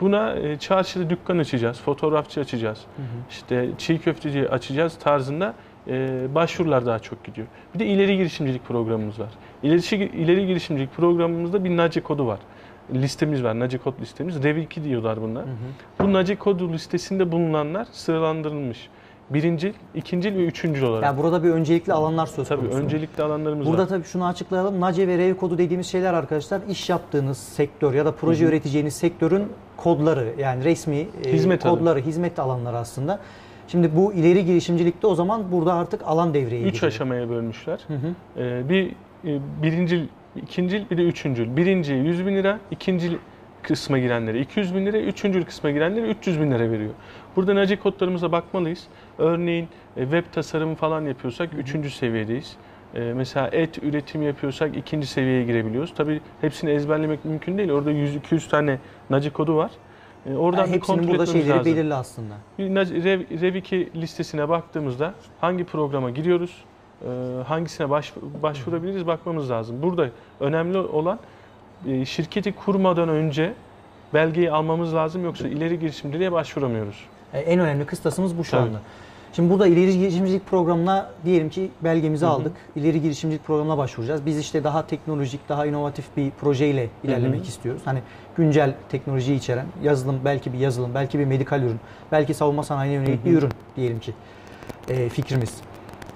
Buna 0.02 0.36
e, 0.36 0.60
çarşıda 0.60 1.10
dükkan 1.10 1.38
açacağız, 1.38 1.82
fotoğrafçı 1.82 2.42
açacağız, 2.42 2.80
işte 3.30 3.70
çiğ 3.78 4.00
köfteci 4.00 4.50
açacağız 4.50 4.98
tarzında 5.00 5.54
e, 5.88 6.28
başvurular 6.36 6.86
daha 6.86 7.00
çok 7.00 7.24
gidiyor. 7.24 7.48
Bir 7.74 7.80
de 7.80 7.86
ileri 7.86 8.18
girişimcilik 8.18 8.66
programımız 8.66 9.20
var. 9.20 9.30
İleri, 9.64 10.06
ileri 10.06 10.48
girişimcilik 10.48 10.96
programımızda 10.96 11.64
bir 11.64 11.78
NACE 11.78 12.02
kodu 12.02 12.28
var. 12.28 12.40
Listemiz 12.94 13.44
var, 13.44 13.60
NACE 13.60 13.78
kod 13.78 14.02
listemiz. 14.02 14.44
Rev 14.44 14.58
2 14.58 14.84
diyorlar 14.84 15.22
bunlar. 15.22 15.46
Bu 16.00 16.14
NACE 16.14 16.36
kodu 16.36 16.74
listesinde 16.74 17.32
bulunanlar 17.32 17.88
sıralandırılmış. 17.92 18.90
Birincil, 19.30 19.74
ikincil 19.96 20.36
ve 20.38 20.46
üçüncül 20.46 20.84
olarak. 20.84 21.04
Yani 21.04 21.18
burada 21.18 21.44
bir 21.44 21.50
öncelikli 21.50 21.94
alanlar 21.94 22.26
söz 22.26 22.48
Tabii 22.48 22.62
konusu. 22.62 22.78
öncelikli 22.78 23.24
alanlarımız 23.24 23.68
Burada 23.68 23.82
var. 23.84 23.88
tabii 23.88 24.04
şunu 24.04 24.26
açıklayalım. 24.26 24.82
NACE 24.82 25.08
ve 25.08 25.18
REV 25.18 25.34
kodu 25.36 25.58
dediğimiz 25.58 25.88
şeyler 25.88 26.14
arkadaşlar 26.14 26.62
iş 26.70 26.90
yaptığınız 26.90 27.38
sektör 27.38 27.94
ya 27.94 28.06
da 28.06 28.12
proje 28.12 28.46
üreteceğiniz 28.46 28.94
sektörün 28.96 29.44
kodları 29.78 30.34
yani 30.40 30.64
resmi 30.64 31.08
e, 31.26 31.34
Hizmet 31.34 31.66
alanı. 31.66 31.80
kodları, 31.80 32.00
hizmet 32.00 32.40
alanları 32.40 32.78
aslında. 32.78 33.20
Şimdi 33.68 33.96
bu 33.96 34.14
ileri 34.14 34.46
girişimcilikte 34.46 35.08
o 35.08 35.16
zaman 35.16 35.52
burada 35.52 35.74
artık 35.74 36.02
alan 36.06 36.34
devreye 36.34 36.62
Üç 36.62 36.74
giriyor. 36.74 36.88
aşamaya 36.92 37.30
bölmüşler. 37.30 37.80
Hı 37.88 37.94
hı. 37.94 38.42
Ee, 38.44 38.70
bir 38.70 38.90
e, 39.26 39.40
birincil, 39.64 40.08
ikincil 40.36 40.90
bir 40.92 40.98
de 40.98 41.02
üçüncül. 41.04 41.58
Birinci 41.58 41.94
100 41.94 42.26
bin 42.26 42.36
lira, 42.36 42.60
ikincil 42.72 43.14
kısma 43.64 44.00
girenlere 44.00 44.40
200 44.40 44.76
bin 44.76 44.86
lira, 44.86 44.98
üçüncül 44.98 45.46
kısma 45.46 45.72
girenlere 45.72 46.08
300 46.08 46.40
bin 46.42 46.52
lira 46.52 46.72
veriyor. 46.72 46.94
Burada 47.36 47.56
NACE 47.56 47.80
kodlarımıza 47.80 48.32
bakmalıyız. 48.32 48.88
Örneğin 49.18 49.68
e, 49.98 50.02
web 50.02 50.24
tasarımı 50.32 50.76
falan 50.76 51.02
yapıyorsak 51.06 51.50
üçüncü 51.58 51.90
seviyedeyiz. 51.90 52.56
E, 52.96 53.00
mesela 53.00 53.50
et 53.52 53.84
üretimi 53.84 54.26
yapıyorsak 54.26 54.78
ikinci 54.78 55.08
seviyeye 55.08 55.44
girebiliyoruz. 55.44 55.94
Tabii 55.96 56.22
hepsini 56.42 56.72
ezberlemek 56.72 57.26
mümkün 57.26 57.58
değil. 57.58 57.72
Orada 57.72 57.92
100-200 57.92 58.50
tane 58.50 58.80
NACE 59.10 59.30
kodu 59.30 59.56
var. 59.56 59.72
E, 60.26 60.36
oradan 60.36 60.62
Yani 60.66 60.74
bir 60.74 60.80
kontrol 60.80 61.08
burada 61.08 61.24
etmemiz 61.24 61.32
şeyleri 61.46 61.58
lazım. 61.60 61.74
belirli 61.74 61.94
aslında. 61.94 62.34
Rev, 62.60 63.42
Rev 63.42 63.56
2 63.56 63.90
listesine 63.96 64.50
baktığımızda 64.50 65.14
hangi 65.42 65.64
programa 65.64 66.10
giriyoruz, 66.10 66.64
hangisine 67.48 67.90
baş, 67.90 68.14
başvurabiliriz 68.44 69.08
bakmamız 69.08 69.52
lazım. 69.52 69.82
Burada 69.82 70.10
önemli 70.40 70.78
olan 70.78 71.20
e, 71.88 72.06
şirketi 72.06 72.52
kurmadan 72.52 73.10
önce 73.10 73.54
belgeyi 74.14 74.52
almamız 74.52 74.94
lazım 74.94 75.24
yoksa 75.24 75.48
ileri 75.48 75.80
girişimciliğe 75.80 76.32
başvuramıyoruz. 76.32 77.06
E, 77.34 77.40
En 77.40 77.60
önemli 77.60 77.86
kıstasımız 77.86 78.38
bu 78.38 78.44
şu 78.44 78.52
Tabii. 78.52 78.62
anda. 78.62 78.82
Şimdi 79.36 79.50
burada 79.50 79.68
ileri 79.68 80.00
girişimcilik 80.00 80.48
programına 80.48 81.10
diyelim 81.26 81.50
ki 81.50 81.72
belgemizi 81.82 82.26
Hı 82.26 82.30
hı. 82.30 82.34
aldık. 82.34 82.52
İleri 82.76 83.02
girişimcilik 83.02 83.46
programına 83.46 83.78
başvuracağız. 83.78 84.26
Biz 84.26 84.40
işte 84.40 84.64
daha 84.64 84.88
teknolojik, 84.88 85.50
daha 85.50 85.66
inovatif 85.66 86.06
bir 86.18 86.32
projeyle 86.32 86.90
ilerlemek 87.04 87.40
Hı 87.40 87.44
hı. 87.44 87.48
istiyoruz. 87.48 87.82
Hani 87.86 88.00
güncel 88.38 88.74
teknolojiyi 88.90 89.38
içeren 89.38 89.66
yazılım, 89.84 90.20
belki 90.26 90.54
bir 90.54 90.58
yazılım, 90.58 90.92
belki 90.96 91.20
bir 91.20 91.26
medikal 91.26 91.62
ürün, 91.64 91.80
belki 92.12 92.34
savunma 92.34 92.64
sanayine 92.64 92.94
yönelik 92.94 93.22
Hı 93.22 93.26
bir 93.26 93.32
hı. 93.32 93.38
ürün 93.38 93.52
diyelim 93.76 94.00
ki 94.00 94.14
e, 94.90 95.10
fikrimiz. 95.10 95.54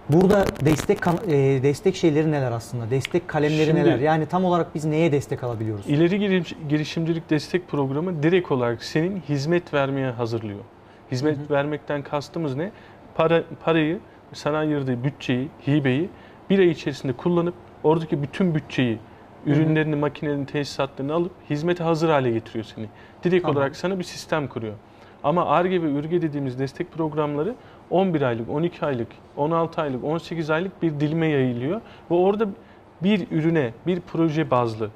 Burada 0.10 0.46
destek 0.66 1.00
e, 1.08 1.64
destek 1.64 1.96
şeyleri 1.96 2.32
neler 2.32 2.52
aslında? 2.52 2.92
Destek 2.92 3.28
kalemleri 3.28 3.66
Şimdi- 3.66 3.80
neler? 3.80 4.00
Yani 4.00 4.26
tam 4.26 4.46
olarak 4.46 4.76
biz 4.76 4.86
neye 4.86 5.12
destek 5.12 5.44
alabiliyoruz? 5.44 5.88
İleri 5.88 6.16
giriş- 6.16 6.56
girişimcilik 6.70 7.30
destek 7.30 7.68
programı 7.68 8.24
direkt 8.24 8.52
olarak 8.52 8.84
senin 8.84 9.20
hizmet 9.30 9.74
vermeye 9.74 10.12
hazırlıyor. 10.12 10.60
Hizmet 11.12 11.52
vermekten 11.52 12.02
kastımız 12.02 12.56
ne? 12.56 12.72
Para 13.16 13.44
parayı, 13.64 14.00
sana 14.34 14.58
ayırdığı 14.58 15.04
bütçeyi, 15.04 15.50
hibeyi 15.68 16.10
bir 16.50 16.60
ay 16.60 16.70
içerisinde 16.70 17.14
kullanıp 17.14 17.54
oradaki 17.84 18.22
bütün 18.24 18.56
bütçeyi, 18.56 19.00
ürünlerini, 19.46 19.96
makinelerini, 19.96 20.46
tesisatlarını 20.46 21.14
alıp 21.14 21.32
hizmete 21.50 21.84
hazır 21.84 22.10
hale 22.10 22.32
getiriyor 22.32 22.66
seni. 22.76 22.86
Direkt 23.24 23.42
Tamam. 23.44 23.58
olarak 23.58 23.76
sana 23.76 24.00
bir 24.00 24.04
sistem 24.04 24.48
kuruyor. 24.48 24.74
Ama 25.24 25.46
ARGE 25.46 25.82
ve 25.82 25.86
ÜRGE 25.88 26.22
dediğimiz 26.22 26.60
destek 26.60 26.92
programları 26.92 27.56
11 27.90 28.22
aylık, 28.22 28.50
12 28.50 28.86
aylık, 28.86 29.08
16 29.38 29.82
aylık, 29.82 30.04
18 30.04 30.50
aylık 30.50 30.82
bir 30.82 31.00
dilime 31.00 31.28
yayılıyor. 31.28 31.82
Ve 32.12 32.16
orada 32.16 32.48
bir 33.04 33.28
ürüne, 33.32 33.74
bir 33.88 34.02
proje 34.02 34.52
bazlı 34.52 34.90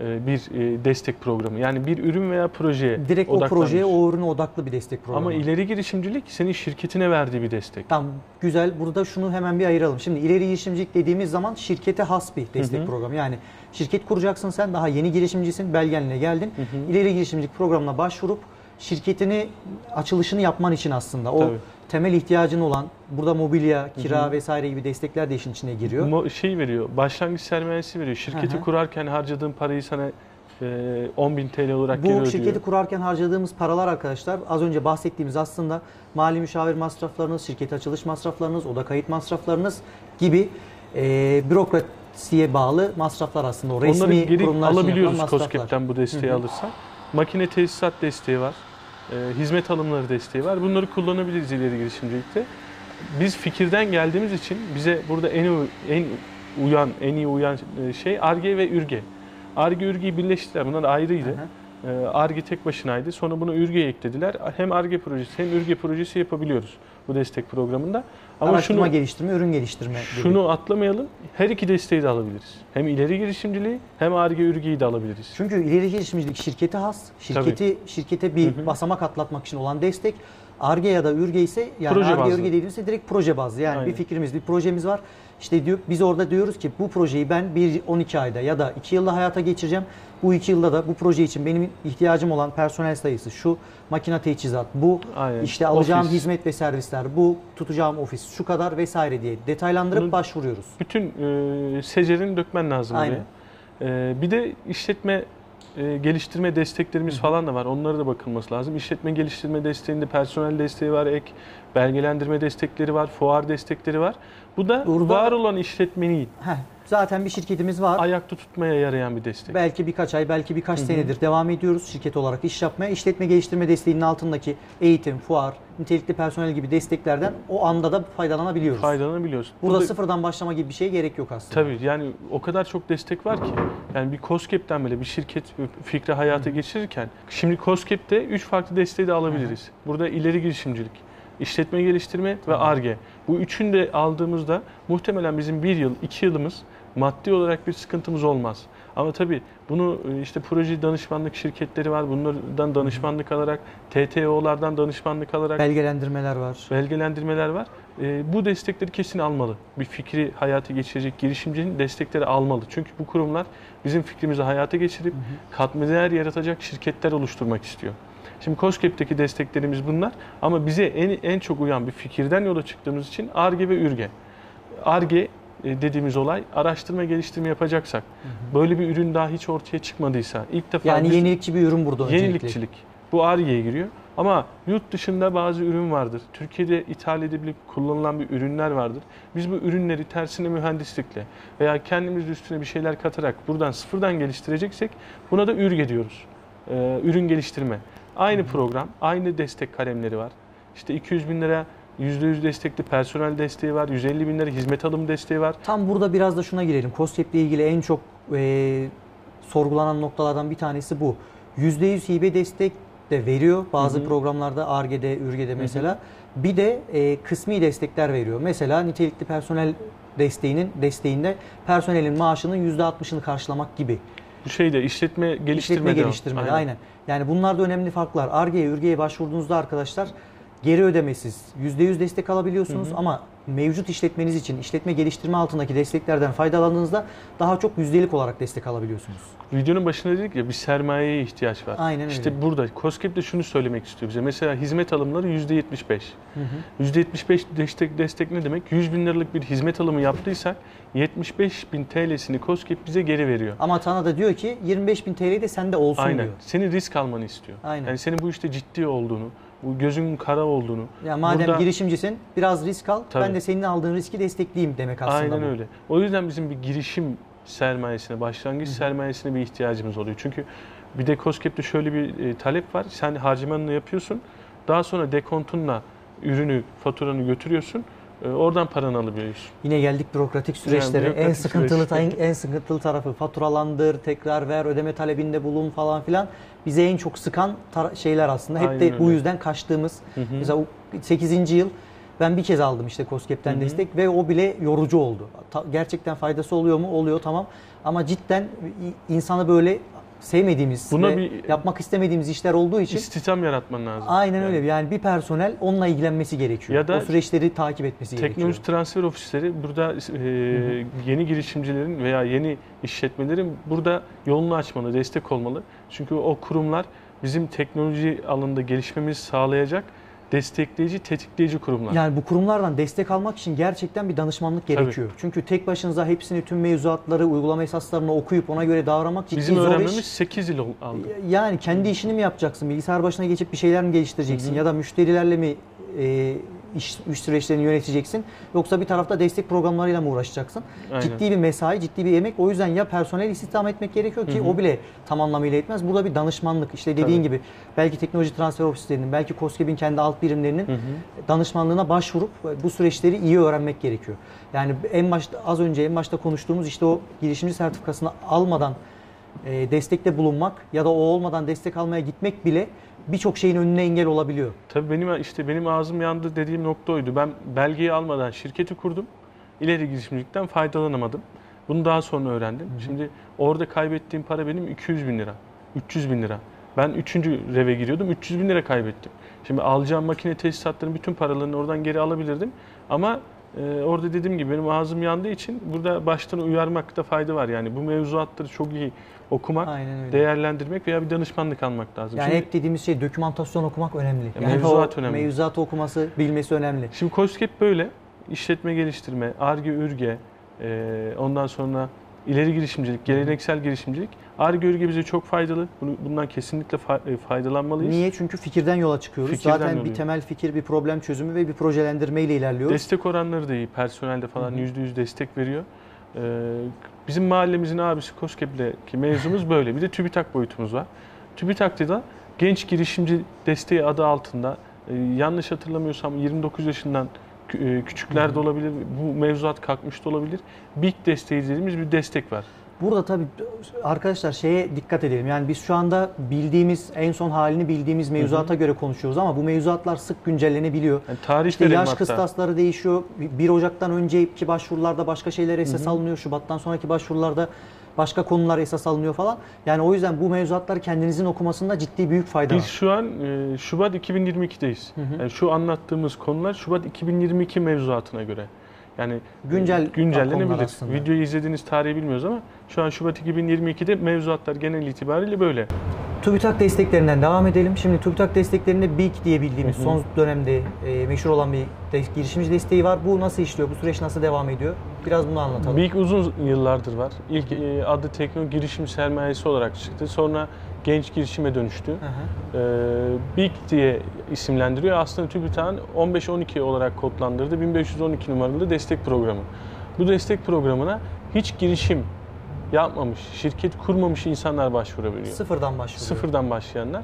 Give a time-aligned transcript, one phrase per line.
[0.00, 1.58] e, bir e, destek programı.
[1.58, 5.26] Yani bir ürün veya projeye Direkt o projeye, o ürüne odaklı bir destek programı.
[5.26, 7.88] Ama ileri girişimcilik senin şirketine verdiği bir destek.
[7.88, 8.72] Tamam güzel.
[8.80, 10.00] Burada şunu hemen bir ayıralım.
[10.00, 12.86] Şimdi ileri girişimcilik dediğimiz zaman şirkete has bir destek Hı hı.
[12.86, 13.14] programı.
[13.14, 13.38] Yani
[13.72, 16.52] şirket kuracaksın sen daha yeni girişimcisin belgenle geldin.
[16.56, 16.90] Hı hı.
[16.92, 18.38] İleri girişimcilik programına başvurup
[18.78, 19.48] şirketini
[19.94, 21.58] açılışını yapman için aslında o Tabii.
[21.88, 24.32] Temel ihtiyacın olan burada mobilya, kira Hı hı.
[24.32, 26.08] vesaire gibi destekler de işin içine giriyor.
[26.08, 28.16] Mo- şey veriyor, başlangıç sermayesi veriyor.
[28.16, 28.64] Şirketi Hı hı.
[28.64, 30.02] kurarken harcadığın parayı sana
[30.60, 32.32] e, 10.000 TL olarak geri Bu ödüyor.
[32.32, 35.82] şirketi kurarken harcadığımız paralar arkadaşlar az önce bahsettiğimiz aslında
[36.14, 39.80] mali müşavir masraflarınız, şirket açılış masraflarınız, oda kayıt masraflarınız
[40.18, 40.48] gibi
[40.96, 43.74] e, bürokrasiye bağlı masraflar aslında.
[43.74, 45.18] O resmi Onları geri kurumlar alabiliyoruz.
[45.30, 46.70] COSGAP'ten bu desteği alırsak.
[47.12, 48.54] Makine tesisat desteği var.
[49.12, 50.62] E, hizmet alımları desteği var.
[50.62, 52.44] Bunları kullanabiliriz ileri girişimcilikte.
[53.20, 56.04] Biz fikirden geldiğimiz için bize burada en en
[56.64, 59.00] uyan, en iyi uyan e, şey ARGE ve ÜRGE.
[59.56, 60.66] ARGE ÜRGE'yi birleştirdiler.
[60.66, 61.28] Bunlar ayrıydı.
[61.28, 61.46] Hı hı.
[61.84, 63.12] Ee, ARGE tek başınaydı.
[63.12, 64.34] Sonra bunu ÜRGE'ye eklediler.
[64.56, 66.74] Hem ARGE projesi hem ÜRGE projesi yapabiliyoruz
[67.08, 68.04] bu destek programında.
[68.40, 70.22] Ama Araştırma şunu geliştirme, ürün geliştirme gibi.
[70.22, 71.06] şunu atlamayalım.
[71.36, 72.54] Her iki desteği de alabiliriz.
[72.74, 75.32] Hem ileri girişimciliği hem ARGE ÜRGE'yi de alabiliriz.
[75.36, 78.66] Çünkü ileri girişimcilik şirkete has, şirketi şirkete bir Hı hı.
[78.66, 80.14] basamak atlatmak için olan destek.
[80.60, 82.34] Arge ya da Ürge ise yani Arge.
[82.34, 83.62] Ürge dediğimizde direkt proje bazlı.
[83.62, 83.90] Yani Aynen.
[83.92, 85.00] bir fikrimiz, bir projemiz var.
[85.40, 88.94] İşte diyor, biz orada diyoruz ki bu projeyi ben bir 12 ayda ya da 2
[88.94, 89.84] yılda hayata geçireceğim.
[90.22, 93.58] Bu 2 yılda da bu proje için benim ihtiyacım olan personel sayısı şu,
[93.90, 95.42] makine teçhizat, bu Aynen.
[95.42, 96.12] işte alacağım Ofis.
[96.12, 100.66] hizmet ve servisler, bu tutacağım ofis şu kadar vesaire diye detaylandırıp Bunu- başvuruyoruz.
[100.80, 101.02] Bütün
[101.78, 103.20] e, secerini dökmen lazım Aynen.
[103.80, 105.24] E, bir de işletme
[105.76, 107.64] e, geliştirme desteklerimiz falan da var.
[107.64, 108.76] Onlara da bakılması lazım.
[108.76, 111.32] İşletme geliştirme desteğinde personel desteği var, ek
[111.74, 114.14] belgelendirme destekleri var, fuar destekleri var.
[114.58, 117.96] Bu da Burada- var olan işletmeyi Heh, zaten bir şirketimiz var.
[118.00, 119.54] ayakta tutmaya yarayan bir destek.
[119.54, 120.86] Belki birkaç ay, belki birkaç Hı hı.
[120.86, 122.90] senedir devam ediyoruz şirket olarak iş yapmaya.
[122.90, 128.80] İşletme geliştirme desteğinin altındaki eğitim, fuar, nitelikli personel gibi desteklerden o anda da faydalanabiliyoruz.
[128.80, 129.52] Faydalanabiliyoruz.
[129.62, 131.54] Burada sıfırdan başlama gibi bir şeye gerek yok aslında.
[131.54, 133.50] Tabii yani o kadar çok destek var ki.
[133.94, 135.44] Yani bir COSGAP'ten bile bir şirket
[135.84, 139.70] fikri hayata geçirirken şimdi COSGAP'te 3 farklı desteği de alabiliriz.
[139.86, 140.92] Burada ileri girişimcilik,
[141.40, 142.54] işletme geliştirme ve.
[142.56, 142.96] ARGE.
[143.28, 146.62] Bu üçünü de aldığımızda muhtemelen bizim bir yıl, iki yılımız
[146.96, 148.62] maddi olarak bir sıkıntımız olmaz.
[148.96, 152.08] Ama tabii bunu e, işte proje danışmanlık şirketleri var.
[152.08, 156.56] Bunlardan danışmanlık alarak, TTO'lardan danışmanlık alarak Belgelendirmeler var.
[156.70, 157.66] belgelendirmeler var.
[158.02, 159.54] Ee, bu destekleri kesin almalı.
[159.78, 162.62] Bir fikri hayata geçirecek girişimcinin destekleri almalı.
[162.68, 163.46] Çünkü bu kurumlar
[163.84, 165.14] bizim fikrimizi hayata geçirip
[165.50, 167.94] katma değer yaratacak şirketler oluşturmak istiyor.
[168.40, 173.30] Şimdi COSGAP'teki desteklerimiz bunlar ama bize en, en çok uyan bir fikirden yola çıktığımız için
[173.34, 174.08] ARGE ve ÜRGE.
[174.84, 175.28] ARGE
[175.64, 178.02] e, dediğimiz olay araştırma geliştirme yapacaksak,
[178.54, 182.04] böyle bir ürün daha hiç ortaya çıkmadıysa, ilk defa Yani biz- yenilikçi bir ürün burada
[182.04, 182.26] öncelikle.
[182.26, 182.70] Yenilikçilik.
[183.12, 183.88] Bu ARGE'ye giriyor.
[184.16, 186.22] Ama yurt dışında bazı ürün vardır.
[186.32, 189.02] Türkiye'de ithal edilebilip kullanılan bir ürünler vardır.
[189.36, 191.24] Biz bu ürünleri tersine mühendislikle
[191.60, 194.90] veya kendimiz üstüne bir şeyler katarak buradan sıfırdan geliştireceksek
[195.30, 196.24] buna da ürge diyoruz.
[196.70, 197.78] Ee, ürün geliştirme.
[198.18, 200.32] Aynı program, aynı destek kalemleri var.
[200.76, 201.66] İşte 200 bin lira
[202.00, 205.54] %100 destekli personel desteği var, 150 bin lira hizmet alım desteği var.
[205.64, 206.92] Tam burada biraz da şuna girelim.
[206.96, 208.00] COSGAP ile ilgili en çok
[208.34, 208.84] e,
[209.42, 211.16] sorgulanan noktalardan bir tanesi bu.
[211.58, 212.72] %100 hibe destek
[213.10, 214.08] de veriyor bazı Hı hı.
[214.08, 215.98] programlarda ARGE'de, ÜRGE'de mesela.
[216.36, 218.40] Bir de e, kısmi destekler veriyor.
[218.42, 219.74] Mesela nitelikli personel
[220.18, 221.34] desteğinin desteğinde
[221.66, 223.98] personelin maaşının %60'ını karşılamak gibi.
[224.44, 226.04] Bu şeyde işletme geliştirme İşletme de o.
[226.04, 226.76] geliştirmede aynen.
[227.08, 228.28] Yani bunlar da önemli farklar.
[228.32, 230.08] ARGE'ye, ÜRGE'ye başvurduğunuzda arkadaşlar
[230.62, 232.96] geri ödemesiz %100 destek alabiliyorsunuz Hı hı.
[232.96, 237.06] ama mevcut işletmeniz için işletme geliştirme altındaki desteklerden faydalandığınızda
[237.38, 239.18] daha çok yüzdelik olarak destek alabiliyorsunuz.
[239.52, 241.76] Videonun başında dedik ya bir sermayeye ihtiyaç var.
[241.78, 242.12] Aynen öyle.
[242.12, 244.20] İşte burada COSGAP de şunu söylemek istiyor bize.
[244.20, 246.00] Mesela hizmet alımları %75.
[246.34, 246.82] Hı hı.
[246.82, 248.72] %75 destek, destek ne demek?
[248.72, 250.56] 100 bin liralık bir hizmet alımı yaptıysak
[250.94, 253.56] 75 bin TL'sini COSGAP bize geri veriyor.
[253.60, 256.18] Ama Tana da diyor ki 25 bin TL de sende olsun Aynen.
[256.24, 256.34] diyor.
[256.40, 257.58] Senin risk almanı istiyor.
[257.64, 257.86] Aynen.
[257.86, 259.28] Yani senin bu işte ciddi olduğunu,
[259.62, 260.84] bu gözünün kara olduğunu.
[261.04, 263.02] Yani madem Burada- girişimcisin biraz risk al.
[263.10, 263.24] Tabii.
[263.24, 265.46] Ben de senin aldığın riski destekleyeyim demek aslında Aynen bu.
[265.46, 265.66] öyle.
[265.88, 270.16] O yüzden bizim bir girişim sermayesine, başlangıç sermayesine bir ihtiyacımız oluyor.
[270.18, 270.44] Çünkü
[270.94, 272.86] bir de COSGAP'te şöyle bir e, talep var.
[272.88, 274.20] Sen harcamanını yapıyorsun.
[274.68, 275.82] Daha sonra dekontunla
[276.22, 277.84] ürünü, faturanı götürüyorsun.
[278.24, 279.50] E, oradan paranı alabiliyorsun.
[279.64, 281.06] Yine geldik bürokratik süreçlere.
[281.06, 282.14] en bürokratik sıkıntılı süreç.
[282.18, 286.26] en, en sıkıntılı tarafı faturalandır, tekrar ver, ödeme talebinde bulun falan filan.
[286.66, 287.52] Bize en çok sıkan
[287.94, 288.58] şeyler aslında.
[288.58, 289.14] Hep Aynen de bu öyle.
[289.14, 289.98] yüzden kaçtığımız.
[290.38, 290.58] Mesela
[291.02, 291.50] 8.
[291.50, 291.68] yıl
[292.20, 295.28] ben bir kez aldım işte COSGAP'ten destek ve o bile yorucu oldu.
[295.50, 296.90] Ta- gerçekten faydası oluyor mu?
[296.90, 297.46] Oluyor tamam.
[297.84, 298.48] Ama cidden
[299.08, 299.78] insanı böyle
[300.20, 304.08] sevmediğimiz Buna ve bir- yapmak istemediğimiz işler olduğu için İstihdam yaratman lazım.
[304.10, 304.66] aynen Yani öyle.
[304.66, 306.78] Yani bir personel onunla ilgilenmesi gerekiyor.
[306.78, 308.64] Ya da o süreçleri takip etmesi Teknoloji gerekiyor.
[308.64, 310.28] transfer ofisleri burada e,
[311.06, 315.62] yeni girişimcilerin veya yeni işletmelerin burada yolunu açmalı, destek olmalı.
[315.90, 316.86] Çünkü o kurumlar
[317.22, 319.84] bizim teknoloji alanında gelişmemizi sağlayacak
[320.32, 321.92] destekleyici, tetikleyici kurumlar.
[321.92, 324.76] Yani bu kurumlardan destek almak için gerçekten bir danışmanlık Tabii.
[324.76, 325.10] gerekiyor.
[325.16, 329.66] Çünkü tek başınıza hepsini tüm mevzuatları, uygulama esaslarını okuyup ona göre davranmak ciddi Bizim zor
[329.68, 330.06] öğrenmemiz iş.
[330.06, 330.98] 8 yıl aldı.
[331.28, 332.70] Yani kendi işini mi yapacaksın?
[332.70, 334.48] Bilgisayar başına geçip bir şeyler mi geliştireceksin?
[334.48, 334.56] Hı hı.
[334.56, 335.54] Ya da müşterilerle mi
[335.98, 336.34] e,
[336.78, 338.24] iş, iş süreçlerini yöneteceksin?
[338.54, 340.62] Yoksa bir tarafta destek programlarıyla mı uğraşacaksın?
[340.92, 341.00] Aynen.
[341.00, 342.34] Ciddi bir mesai, ciddi bir emek.
[342.38, 344.48] O yüzden ya personel istihdam etmek gerekiyor ki Hı hı.
[344.48, 345.88] o bile tam anlamıyla etmez.
[345.88, 346.74] Burada bir danışmanlık.
[346.74, 347.22] işte dediğin Tabii.
[347.22, 347.40] gibi
[347.76, 350.78] belki teknoloji transfer ofislerinin, belki COSGAP'in kendi alt birimlerinin Hı hı.
[351.28, 352.30] danışmanlığına başvurup
[352.62, 354.16] bu süreçleri iyi öğrenmek gerekiyor.
[354.52, 358.74] Yani en başta az önce en başta konuştuğumuz işte o girişimci sertifikasını almadan
[359.46, 362.66] e, destekte bulunmak ya da o olmadan destek almaya gitmek bile
[363.08, 364.52] birçok şeyin önüne engel olabiliyor.
[364.68, 367.16] Tabii benim işte benim ağzım yandı dediğim nokta oydu.
[367.16, 369.06] Ben belgeyi almadan şirketi kurdum.
[369.60, 371.20] İleri girişimcilikten faydalanamadım.
[371.68, 372.68] Bunu daha sonra öğrendim.
[372.84, 375.34] Şimdi orada kaybettiğim para benim 200 bin lira,
[375.76, 376.38] 300 bin lira.
[376.76, 379.12] Ben üçüncü reve giriyordum, 300 bin lira kaybettim.
[379.44, 382.52] Şimdi alacağım makine tesisatların bütün paralarını oradan geri alabilirdim.
[382.90, 383.20] Ama
[383.56, 387.48] e, orada dediğim gibi benim ağzım yandığı için burada baştan uyarmakta fayda var.
[387.48, 388.92] Yani bu mevzuatları çok iyi
[389.30, 390.12] okumak, Aynen öyle.
[390.12, 392.18] değerlendirmek veya bir danışmanlık almak lazım.
[392.18, 394.24] Yani Şimdi- hep dediğimiz şey dokümantasyon okumak önemli.
[394.24, 395.22] Ya Yani mevzuat o önemli.
[395.22, 396.88] Mevzuatı okuması, bilmesi önemli.
[396.92, 397.90] Şimdi COSGAP böyle.
[398.30, 400.16] işletme geliştirme, ARGE, ÜRGE,
[400.60, 401.88] e, ondan sonra
[402.28, 404.08] ileri girişimcilik, geleneksel girişimcilik.
[404.38, 405.68] ARGE, ÜRGE bize çok faydalı.
[405.80, 407.94] Bunu, bundan kesinlikle e, faydalanmalıyız.
[407.94, 408.12] Niye?
[408.12, 409.34] Çünkü fikirden yola çıkıyoruz.
[409.34, 409.94] Fikirden Zaten bir oluyor.
[409.94, 412.74] temel fikir, bir problem çözümü ve bir projelendirme ile ilerliyoruz.
[412.74, 413.66] Destek oranları da iyi.
[413.66, 415.64] Personelde falan yüzde yüz destek veriyor.
[416.16, 416.20] E,
[417.08, 419.76] bizim mahallemizin abisi COSGAP'deki mevzumuz böyle.
[419.76, 420.86] Bir de TÜBİTAK boyutumuz var.
[421.36, 422.02] TÜBİTAK'ta da
[422.38, 424.56] genç girişimci desteği adı altında
[424.88, 427.08] e, yanlış hatırlamıyorsam 29 yaşından
[427.86, 428.72] küçükler de olabilir.
[429.00, 430.40] Bu mevzuat kalkmış da olabilir.
[430.76, 432.44] BİK desteği dediğimiz bir destek var.
[432.80, 433.24] Burada tabii
[433.82, 435.26] arkadaşlar şeye dikkat edelim.
[435.26, 439.96] Yani biz şu anda bildiğimiz, en son halini bildiğimiz mevzuata göre konuşuyoruz ama bu mevzuatlar
[439.96, 441.00] sık güncellenebiliyor.
[441.08, 441.98] Yani tarih İşte yaş hatta.
[441.98, 443.02] kıstasları değişiyor.
[443.18, 446.16] 1 Ocak'tan önceki başvurularda başka şeyler esas alınıyor.
[446.16, 447.48] Şubat'tan sonraki başvurularda
[447.98, 449.38] başka konular esas alınıyor falan.
[449.66, 452.68] Yani o yüzden bu mevzuatları kendinizin okumasında ciddi büyük fayda Biz var.
[452.68, 454.90] şu an e, Şubat 2022'deyiz.
[455.20, 458.46] Yani şu anlattığımız konular Şubat 2022 mevzuatına göre.
[458.98, 460.68] Yani e, Güncel güncellenebilir.
[460.92, 465.66] Videoyu izlediğiniz tarihi bilmiyoruz ama şu an Şubat 2022'de mevzuatlar genel itibariyle böyle.
[466.22, 467.76] TÜBİTAK desteklerinden devam edelim.
[467.76, 469.84] Şimdi TÜBİTAK desteklerinde BİK diye bildiğimiz Hı hı.
[469.84, 472.98] son dönemde e, meşhur olan bir de- girişimci desteği var.
[473.06, 473.70] Bu nasıl işliyor?
[473.70, 474.74] Bu süreç nasıl devam ediyor?
[475.08, 475.76] Biraz bunu anlatalım.
[475.76, 477.12] BİK uzun yıllardır var.
[477.30, 480.08] İlk e, adı tekno girişim sermayesi olarak çıktı.
[480.08, 480.48] Sonra
[480.84, 481.92] genç girişime dönüştü.
[481.92, 482.58] Hı hı.
[482.58, 484.00] e, BİK diye
[484.32, 484.96] isimlendiriyor.
[484.96, 489.40] Aslında TÜBİTAK'ın 15-12 olarak kodlandırdığı 1512 numaralı destek programı.
[489.98, 491.00] Bu destek programına
[491.34, 492.04] hiç girişim
[492.72, 495.26] yapmamış, şirket kurmamış insanlar başvurabiliyor.
[495.26, 496.00] Sıfırdan başlıyor.
[496.00, 497.02] Sıfırdan başlayanlar.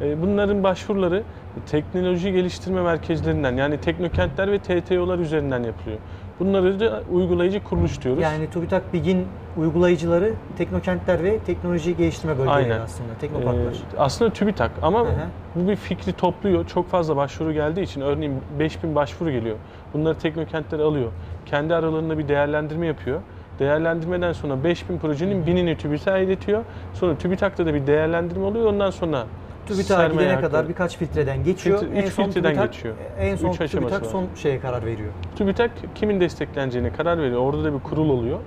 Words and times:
E, 0.00 0.22
Bunların 0.22 0.62
başvuruları 0.62 1.22
teknoloji 1.66 2.32
geliştirme 2.32 2.82
merkezlerinden 2.82 3.56
yani 3.56 3.80
teknokentler 3.80 4.52
ve 4.52 4.58
TTO'lar 4.58 5.18
üzerinden 5.18 5.62
yapılıyor. 5.62 5.98
Bunları 6.40 6.80
da 6.80 7.02
uygulayıcı 7.12 7.64
kuruluş 7.64 8.02
diyoruz. 8.02 8.22
Yani 8.22 8.50
TÜBİTAK 8.50 8.92
BİG'in 8.92 9.26
uygulayıcıları 9.56 10.32
teknokentler 10.58 11.24
ve 11.24 11.38
teknoloji 11.38 11.96
geliştirme 11.96 12.38
bölgeleri 12.38 12.54
Aynen. 12.54 12.80
aslında. 12.80 13.08
Teknoparklar. 13.20 13.72
Ee, 13.72 13.98
aslında 13.98 14.32
TÜBİTAK 14.32 14.70
ama 14.82 15.00
hı. 15.00 15.06
bu 15.54 15.68
bir 15.68 15.76
fikri 15.76 16.12
topluyor. 16.12 16.66
Çok 16.66 16.88
fazla 16.88 17.16
başvuru 17.16 17.52
geldiği 17.52 17.82
için 17.82 18.00
örneğin 18.00 18.40
5000 18.58 18.94
başvuru 18.94 19.30
geliyor. 19.30 19.56
Bunları 19.94 20.18
teknokentler 20.18 20.78
alıyor. 20.78 21.10
Kendi 21.46 21.74
aralarında 21.74 22.18
bir 22.18 22.28
değerlendirme 22.28 22.86
yapıyor. 22.86 23.20
Değerlendirmeden 23.58 24.32
sonra 24.32 24.64
5000 24.64 24.98
projenin 24.98 25.46
1000'ini 25.46 25.76
TÜBİTAK'a 25.76 26.18
iletiyor. 26.18 26.64
Sonra 26.94 27.18
TÜBİTAK'ta 27.18 27.66
da 27.66 27.74
bir 27.74 27.86
değerlendirme 27.86 28.44
oluyor. 28.44 28.66
Ondan 28.66 28.90
sonra 28.90 29.26
TÜBİTAK'a 29.66 30.06
gidene 30.08 30.28
hakları- 30.28 30.40
kadar 30.40 30.68
birkaç 30.68 30.96
filtreden 30.96 31.44
geçiyor. 31.44 31.78
Filtre- 31.82 32.02
üç 32.06 32.10
filtreden 32.10 32.66
geçiyor. 32.66 32.94
En 33.18 33.36
son 33.36 33.50
Üç 33.50 33.70
TÜBİTAK 33.70 34.06
son 34.06 34.26
şeye 34.36 34.60
karar 34.60 34.84
veriyor. 34.86 35.08
TÜBİTAK 35.36 35.70
kimin 35.94 36.20
destekleneceğine 36.20 36.92
karar 36.92 37.18
veriyor. 37.18 37.40
Orada 37.40 37.64
da 37.64 37.74
bir 37.74 37.78
kurul 37.80 38.08
oluyor. 38.10 38.38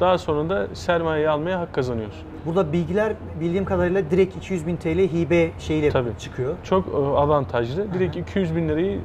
Daha 0.00 0.18
sonra 0.18 0.48
da 0.48 0.66
sermayeyi 0.74 1.28
almaya 1.28 1.60
hak 1.60 1.72
kazanıyorsun. 1.72 2.22
Burada 2.46 2.72
bilgiler 2.72 3.12
bildiğim 3.40 3.64
kadarıyla 3.64 4.10
direkt 4.10 4.36
200 4.36 4.66
bin 4.66 4.76
TL 4.76 4.98
hibe 4.98 5.50
şeyle 5.58 5.90
Tabii. 5.90 6.08
çıkıyor. 6.18 6.54
Çok 6.64 6.88
e, 6.88 6.96
avantajlı. 6.96 7.94
Direkt 7.94 8.16
200 8.16 8.56
bin 8.56 8.68
lirayı 8.68 8.92
e, 8.96 8.98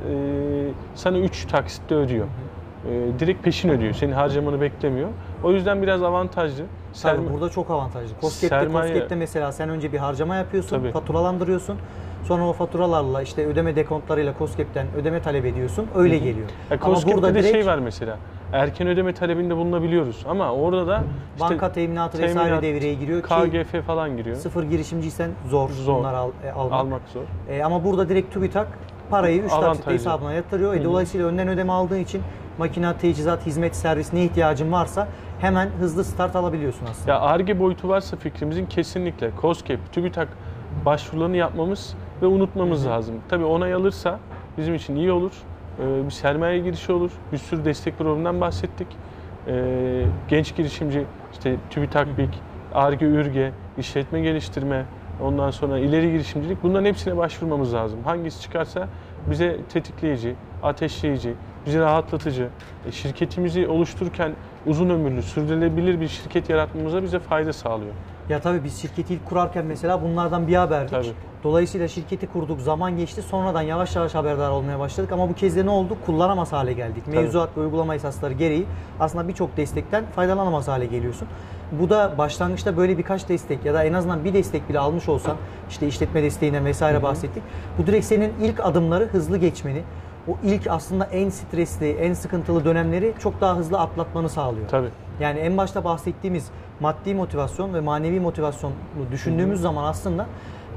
sana 0.95 1.17
3 1.17 1.45
taksitte 1.45 1.95
ödüyor. 1.95 2.25
E, 2.25 3.19
direkt 3.19 3.43
peşin 3.43 3.69
ödüyor. 3.69 3.93
Senin 3.93 4.11
harcamanı 4.11 4.61
beklemiyor. 4.61 5.09
O 5.43 5.51
yüzden 5.51 5.81
biraz 5.81 6.03
avantajlı. 6.03 6.63
Tabii 7.01 7.21
burada 7.33 7.49
çok 7.49 7.69
avantajlı. 7.71 8.15
Kosket'te, 8.21 8.55
Sermaye- 8.55 8.71
Kosket'te 8.81 9.15
mesela 9.15 9.51
sen 9.51 9.69
önce 9.69 9.93
bir 9.93 9.97
harcama 9.97 10.35
yapıyorsun, 10.35 10.77
Tabii. 10.79 10.91
faturalandırıyorsun. 10.91 11.77
Sonra 12.23 12.47
o 12.47 12.53
faturalarla 12.53 13.21
işte 13.21 13.45
ödeme 13.45 13.75
dekontlarıyla 13.75 14.37
Koskep'ten 14.37 14.87
ödeme 14.97 15.21
talep 15.21 15.45
ediyorsun. 15.45 15.85
Öyle 15.95 16.17
geliyor. 16.17 16.47
Ya 16.71 16.77
Ama 16.81 16.93
Koskep'te 16.93 17.15
burada 17.15 17.35
de 17.35 17.39
direkt 17.39 17.51
şey 17.55 17.65
var 17.65 17.77
mesela. 17.77 18.17
Erken 18.53 18.87
ödeme 18.87 19.13
talebinde 19.13 19.55
bulunabiliyoruz. 19.57 20.25
Ama 20.29 20.51
orada 20.53 20.87
da 20.87 21.03
işte 21.37 21.49
banka 21.49 21.71
teminatı 21.71 22.17
vesaire 22.19 22.43
teminat, 22.43 22.63
devreye 22.63 22.93
giriyor 22.93 23.21
ki 23.21 23.27
KGF 23.27 23.81
falan 23.81 24.17
giriyor. 24.17 24.35
sıfır 24.35 24.63
girişimciysen 24.63 25.31
zor, 25.49 25.69
Zor. 25.69 25.97
bunları 25.99 26.17
al, 26.17 26.29
e, 26.45 26.51
almak. 26.51 26.73
Almak 26.79 27.01
zor. 27.13 27.21
E, 27.49 27.63
ama 27.63 27.83
burada 27.83 28.09
direkt 28.09 28.33
TÜBİTAK 28.33 28.67
parayı 29.11 29.43
3 29.43 29.51
taksitle 29.51 29.93
hesabına 29.93 30.33
yatırıyor. 30.33 30.73
E, 30.73 30.83
dolayısıyla 30.83 31.27
önden 31.27 31.47
ödeme 31.47 31.73
aldığın 31.73 31.99
için 31.99 32.21
makine, 32.57 32.97
teçhizat, 32.97 33.45
hizmet, 33.45 33.75
servis 33.75 34.13
ne 34.13 34.23
ihtiyacın 34.23 34.71
varsa 34.71 35.07
hemen 35.39 35.69
hızlı 35.79 36.03
start 36.03 36.35
alabiliyorsun 36.35 36.85
aslında. 36.91 37.11
Ya 37.11 37.19
ARGE 37.19 37.59
boyutu 37.59 37.89
varsa 37.89 38.17
fikrimizin 38.17 38.65
kesinlikle 38.65 39.31
COSGAP, 39.41 39.79
TÜBİTAK 39.93 40.27
başvurularını 40.85 41.37
yapmamız 41.37 41.95
ve 42.21 42.25
unutmamız 42.25 42.87
lazım. 42.87 43.15
Tabii 43.29 43.45
onay 43.45 43.73
alırsa 43.73 44.19
bizim 44.57 44.75
için 44.75 44.95
iyi 44.95 45.11
olur. 45.11 45.31
Ee, 45.79 46.05
bir 46.05 46.11
sermaye 46.11 46.59
girişi 46.59 46.91
olur. 46.91 47.11
Bir 47.31 47.37
sürü 47.37 47.65
destek 47.65 47.97
programından 47.97 48.41
bahsettik. 48.41 48.87
Ee, 49.47 50.05
genç 50.27 50.55
girişimci, 50.55 51.05
işte 51.31 51.55
TÜBİTAK, 51.69 52.17
BİK, 52.17 52.39
ARGE, 52.73 53.05
ÜRGE, 53.05 53.51
işletme 53.77 54.21
geliştirme, 54.21 54.85
ondan 55.21 55.51
sonra 55.51 55.79
ileri 55.79 56.11
girişimcilik 56.11 56.63
bunların 56.63 56.85
hepsine 56.85 57.17
başvurmamız 57.17 57.73
lazım. 57.73 57.99
Hangisi 58.05 58.41
çıkarsa 58.41 58.87
bize 59.29 59.57
tetikleyici, 59.73 60.35
ateşleyici, 60.63 61.33
bizi 61.65 61.79
rahatlatıcı, 61.79 62.49
e, 62.87 62.91
şirketimizi 62.91 63.67
oluştururken 63.67 64.31
uzun 64.65 64.89
ömürlü, 64.89 65.21
sürdürülebilir 65.21 66.01
bir 66.01 66.07
şirket 66.07 66.49
yaratmamıza 66.49 67.03
bize 67.03 67.19
fayda 67.19 67.53
sağlıyor. 67.53 67.93
Ya 68.29 68.39
tabii 68.39 68.63
biz 68.63 68.81
şirketi 68.81 69.13
ilk 69.13 69.25
kurarken 69.25 69.65
mesela 69.65 70.01
bunlardan 70.01 70.47
bir 70.47 70.55
haberdik. 70.55 70.91
Tabii. 70.91 71.13
Dolayısıyla 71.43 71.87
şirketi 71.87 72.27
kurduk, 72.27 72.61
zaman 72.61 72.97
geçti. 72.97 73.21
Sonradan 73.21 73.61
yavaş 73.61 73.95
yavaş 73.95 74.15
haberdar 74.15 74.49
olmaya 74.49 74.79
başladık. 74.79 75.11
Ama 75.11 75.29
bu 75.29 75.33
kez 75.33 75.55
de 75.55 75.65
ne 75.65 75.69
oldu? 75.69 75.97
Kullanamaz 76.05 76.53
hale 76.53 76.73
geldik. 76.73 77.05
Tabii. 77.05 77.15
Mevzuat 77.15 77.57
ve 77.57 77.61
uygulama 77.61 77.95
esasları 77.95 78.33
gereği 78.33 78.65
aslında 78.99 79.27
birçok 79.27 79.57
destekten 79.57 80.05
faydalanamaz 80.15 80.67
hale 80.67 80.85
geliyorsun. 80.85 81.27
Bu 81.71 81.89
da 81.89 82.17
başlangıçta 82.17 82.77
böyle 82.77 82.97
birkaç 82.97 83.29
destek 83.29 83.65
ya 83.65 83.73
da 83.73 83.83
en 83.83 83.93
azından 83.93 84.23
bir 84.25 84.33
destek 84.33 84.69
bile 84.69 84.79
almış 84.79 85.09
olsan, 85.09 85.37
işte 85.69 85.87
işletme 85.87 86.23
desteğinden 86.23 86.65
vesaire 86.65 87.03
bahsettik. 87.03 87.43
Bu 87.77 87.87
direkt 87.87 88.05
senin 88.05 88.33
ilk 88.41 88.65
adımları 88.65 89.05
hızlı 89.05 89.37
geçmeni, 89.37 89.83
o 90.27 90.37
ilk 90.43 90.67
aslında 90.67 91.05
en 91.05 91.29
stresli, 91.29 91.91
en 91.91 92.13
sıkıntılı 92.13 92.65
dönemleri 92.65 93.13
çok 93.19 93.41
daha 93.41 93.57
hızlı 93.57 93.79
atlatmanı 93.79 94.29
sağlıyor. 94.29 94.67
Tabii. 94.67 94.89
Yani 95.19 95.39
en 95.39 95.57
başta 95.57 95.83
bahsettiğimiz 95.83 96.47
maddi 96.79 97.15
motivasyon 97.15 97.73
ve 97.73 97.81
manevi 97.81 98.19
motivasyonu 98.19 98.73
düşündüğümüz 99.11 99.61
zaman 99.61 99.83
aslında 99.83 100.25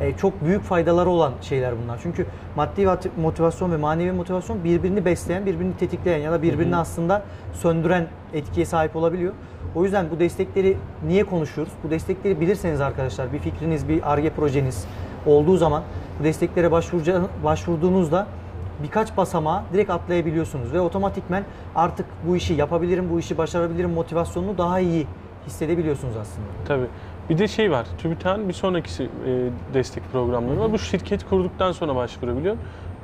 e, 0.00 0.16
çok 0.16 0.44
büyük 0.44 0.62
faydaları 0.62 1.09
olan 1.09 1.33
şeyler 1.40 1.74
bunlar. 1.83 1.98
Çünkü 2.02 2.26
maddi 2.57 2.88
motivasyon 3.16 3.72
ve 3.72 3.76
manevi 3.76 4.12
motivasyon 4.12 4.64
birbirini 4.64 5.04
besleyen, 5.04 5.46
birbirini 5.46 5.76
tetikleyen 5.76 6.18
ya 6.18 6.33
da 6.33 6.42
birbirini 6.42 6.76
aslında 6.76 7.22
söndüren 7.52 8.07
etkiye 8.33 8.66
sahip 8.66 8.96
olabiliyor. 8.96 9.33
O 9.74 9.84
yüzden 9.84 10.10
bu 10.10 10.20
destekleri 10.20 10.76
niye 11.06 11.24
konuşuyoruz? 11.24 11.72
Bu 11.84 11.90
destekleri 11.90 12.40
bilirseniz 12.40 12.80
arkadaşlar 12.80 13.32
bir 13.32 13.38
fikriniz, 13.38 13.88
bir 13.88 14.12
ARGE 14.12 14.30
projeniz 14.30 14.87
olduğu 15.26 15.56
zaman 15.56 15.82
bu 16.20 16.24
desteklere 16.24 16.70
başvurduğunuzda 17.44 18.26
birkaç 18.82 19.16
basamağı 19.16 19.62
direkt 19.72 19.90
atlayabiliyorsunuz 19.90 20.72
ve 20.72 20.80
otomatikmen 20.80 21.44
artık 21.74 22.06
bu 22.28 22.37
işi 22.37 22.54
yapabilirim, 22.54 23.10
bu 23.10 23.18
işi 23.18 23.38
başarabilirim 23.38 23.90
motivasyonunu 23.90 24.58
daha 24.58 24.80
iyi 24.80 25.06
hissedebiliyorsunuz 25.46 26.16
aslında. 26.16 26.46
Tabii. 26.68 26.87
Bir 27.30 27.38
de 27.38 27.48
şey 27.48 27.70
var, 27.70 27.87
TÜBİTAK'ın 27.98 28.48
bir 28.48 28.52
sonraki 28.52 29.02
e, 29.02 29.08
destek 29.74 30.12
programları 30.12 30.60
var. 30.60 30.72
Bu 30.72 30.78
şirket 30.78 31.28
kurduktan 31.28 31.72
sonra 31.72 31.96
başvurabiliyor. 31.96 32.56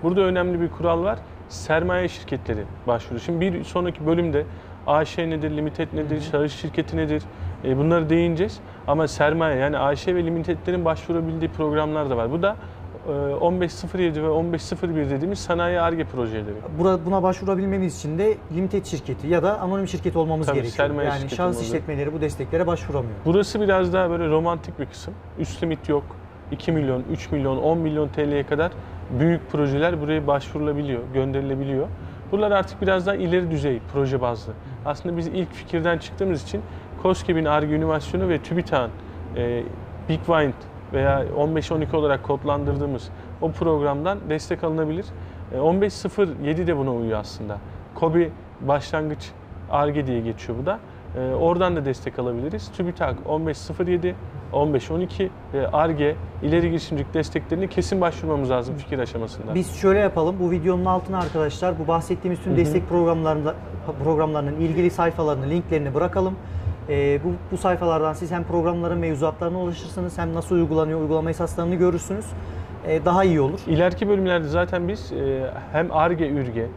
Burada 0.03 0.21
önemli 0.21 0.61
bir 0.61 0.71
kural 0.71 1.03
var. 1.03 1.19
Sermaye 1.49 2.09
şirketleri 2.09 2.65
başvuruyor. 2.87 3.21
Şimdi 3.21 3.41
bir 3.41 3.65
sonraki 3.65 4.07
bölümde 4.07 4.45
AŞ 4.87 5.19
nedir, 5.19 5.57
limited 5.57 5.89
nedir, 5.95 6.21
şahıs 6.21 6.53
şirketi 6.53 6.97
nedir 6.97 7.23
e, 7.65 7.79
bunları 7.79 8.11
değineceğiz. 8.11 8.61
Ama 8.87 9.09
sermaye 9.09 9.57
yani 9.57 9.79
AŞ 9.79 10.09
ve 10.09 10.25
limitedlerin 10.25 10.85
başvurabildiği 10.85 11.51
programlar 11.51 12.11
da 12.11 12.17
var. 12.17 12.33
Bu 12.33 12.43
da 12.43 12.57
e, 13.09 13.61
1507 13.61 14.23
ve 14.23 14.29
1501 14.29 15.11
dediğimiz 15.11 15.39
sanayi 15.39 15.81
ARGE 15.81 16.05
projeleri. 16.05 16.55
Buna 17.07 17.23
başvurabilmemiz 17.23 17.99
için 17.99 18.19
de 18.19 18.35
limited 18.57 18.85
şirketi 18.85 19.27
ya 19.27 19.43
da 19.43 19.61
anonim 19.61 19.89
şirket 19.89 20.17
olmamız 20.17 20.47
Tabii, 20.47 20.63
gerekiyor. 20.63 21.03
Yani 21.03 21.31
şahıs 21.31 21.41
olmalı. 21.41 21.63
işletmeleri 21.63 22.13
bu 22.13 22.21
desteklere 22.21 22.67
başvuramıyor. 22.67 23.15
Burası 23.25 23.61
biraz 23.61 23.93
daha 23.93 24.11
böyle 24.11 24.29
romantik 24.29 24.79
bir 24.79 24.87
kısım. 24.87 25.15
Üst 25.39 25.63
limit 25.63 25.89
yok. 25.89 26.05
2 26.53 26.73
milyon, 26.73 27.03
3 27.13 27.31
milyon, 27.31 27.57
10 27.57 27.79
milyon 27.79 28.09
TL'ye 28.09 28.47
kadar 28.47 28.73
büyük 29.19 29.51
projeler 29.51 30.01
buraya 30.01 30.27
başvurulabiliyor, 30.27 31.01
gönderilebiliyor. 31.15 31.87
Bunlar 32.33 32.51
artık 32.51 32.83
biraz 32.83 33.07
daha 33.07 33.15
ileri 33.15 33.51
düzey 33.51 33.81
proje 33.93 34.21
bazlı. 34.21 34.53
Aslında 34.87 35.17
biz 35.17 35.27
ilk 35.27 35.53
fikirden 35.53 35.99
çıktığımız 35.99 36.43
için 36.43 36.63
COSGAP'in 37.03 37.45
ARGE 37.45 37.77
inovasyonu 37.77 38.29
ve 38.29 38.39
TÜBİTAK'ın 38.39 38.91
e, 39.37 39.63
Big 40.09 40.19
Wind 40.19 40.55
veya 40.93 41.25
15-12 41.27 41.97
olarak 41.97 42.23
kodlandırdığımız 42.23 43.11
o 43.41 43.53
programdan 43.53 44.19
destek 44.29 44.65
alınabilir. 44.65 45.07
E, 45.53 45.57
15.07 45.57 46.67
de 46.67 46.77
buna 46.77 46.95
uyuyor 46.95 47.19
aslında. 47.19 47.59
COBI 48.01 48.33
başlangıç 48.61 49.31
ARGE 49.71 50.07
diye 50.07 50.21
geçiyor 50.21 50.59
bu 50.59 50.67
da. 50.67 50.79
E, 51.17 51.35
oradan 51.35 51.77
da 51.77 51.85
destek 51.85 52.19
alabiliriz. 52.19 52.73
TÜBİTAK 52.73 53.17
1507, 53.29 54.17
1512 54.53 55.31
ve 55.55 55.69
ARGE 55.69 56.17
ileri 56.43 56.69
girişimcilik 56.69 57.15
desteklerini 57.15 57.69
kesin 57.69 58.01
başvurmamız 58.01 58.51
lazım 58.51 58.75
fikir 58.77 58.99
aşamasında. 58.99 59.55
Biz 59.55 59.77
şöyle 59.77 59.99
yapalım. 59.99 60.37
Bu 60.41 60.51
videonun 60.51 60.85
altına 60.85 61.19
arkadaşlar 61.19 61.79
bu 61.79 61.89
bahsettiğimiz 61.89 62.41
tüm 62.41 62.57
destek 62.57 62.89
programlarında 62.89 63.55
programlarının 64.05 64.61
ilgili 64.61 64.91
sayfalarını, 64.91 65.51
linklerini 65.51 65.95
bırakalım. 65.95 66.35
Ee, 66.89 67.21
bu, 67.25 67.33
bu 67.53 67.59
sayfalardan 67.59 68.13
siz 68.13 68.31
hem 68.31 68.45
programların 68.45 68.99
mevzuatlarına 68.99 69.61
ulaşırsınız 69.61 70.19
hem 70.19 70.35
nasıl 70.35 70.55
uygulanıyor, 70.55 71.01
uygulama 71.01 71.31
esaslarını 71.31 71.75
görürsünüz. 71.75 72.27
Ee, 72.87 73.05
daha 73.05 73.25
iyi 73.25 73.41
olur. 73.41 73.61
İleriki 73.67 74.09
bölümlerde 74.09 74.49
zaten 74.49 74.89
biz 74.89 75.13
e, 75.13 75.51
hem 75.73 75.93
ARGE, 75.93 76.31
ÜRGE, 76.31 76.61
e, 76.61 76.69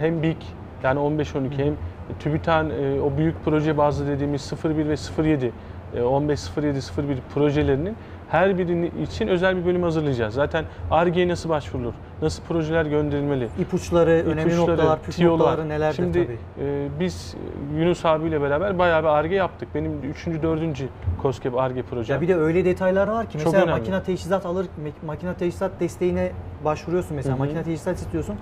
hem 0.00 0.22
BİK 0.22 0.46
yani 0.82 1.00
15-12 1.00 1.58
hem 1.58 1.74
TÜBİTAK'ın 2.18 2.70
e, 2.70 3.00
o 3.00 3.16
büyük 3.16 3.36
proje 3.44 3.78
bazlı 3.78 4.06
dediğimiz 4.06 4.52
01 4.64 4.88
ve 4.88 4.96
07, 5.28 5.46
e, 5.46 5.50
15-07-01 5.96 7.16
projelerinin 7.34 7.96
her 8.30 8.58
birinin 8.58 8.92
için 9.02 9.28
özel 9.28 9.56
bir 9.56 9.64
bölüm 9.66 9.82
hazırlayacağız. 9.82 10.34
Zaten 10.34 10.64
ARGE'ye 10.90 11.28
nasıl 11.28 11.48
başvurulur, 11.48 11.92
nasıl 12.22 12.42
projeler 12.42 12.86
gönderilmeli, 12.86 13.48
İpuçları, 13.58 14.10
önemli 14.10 14.40
İpuçları, 14.52 14.70
noktalar, 14.70 15.02
püf 15.02 15.18
noktaları 15.18 15.68
nelerdir 15.68 15.96
Şimdi 15.96 16.24
tabii. 16.26 16.38
e, 16.66 16.88
biz 17.00 17.34
Yunus 17.78 18.04
abiyle 18.06 18.40
beraber 18.42 18.78
bayağı 18.78 19.02
bir 19.02 19.08
ARGE 19.08 19.34
yaptık. 19.34 19.68
Benim 19.74 19.92
3. 20.10 20.26
4. 20.42 20.60
COSGAP 21.22 21.56
ARGE 21.56 21.82
projem. 21.82 22.14
Ya 22.16 22.20
bir 22.20 22.28
de 22.28 22.36
öyle 22.36 22.64
detaylar 22.64 23.08
var 23.08 23.26
ki 23.26 23.38
mesela 23.38 23.56
önemli. 23.64 23.70
makine 23.78 24.02
teçhizat 24.02 24.46
alır 24.46 24.64
mak- 24.84 25.06
makine 25.06 25.34
teçhizat 25.34 25.70
desteğine 25.80 26.32
başvuruyorsun 26.64 27.16
mesela 27.16 27.32
Hı 27.32 27.36
hı. 27.36 27.42
makine 27.42 27.62
teçhizat 27.62 27.96
istiyorsun. 27.98 28.34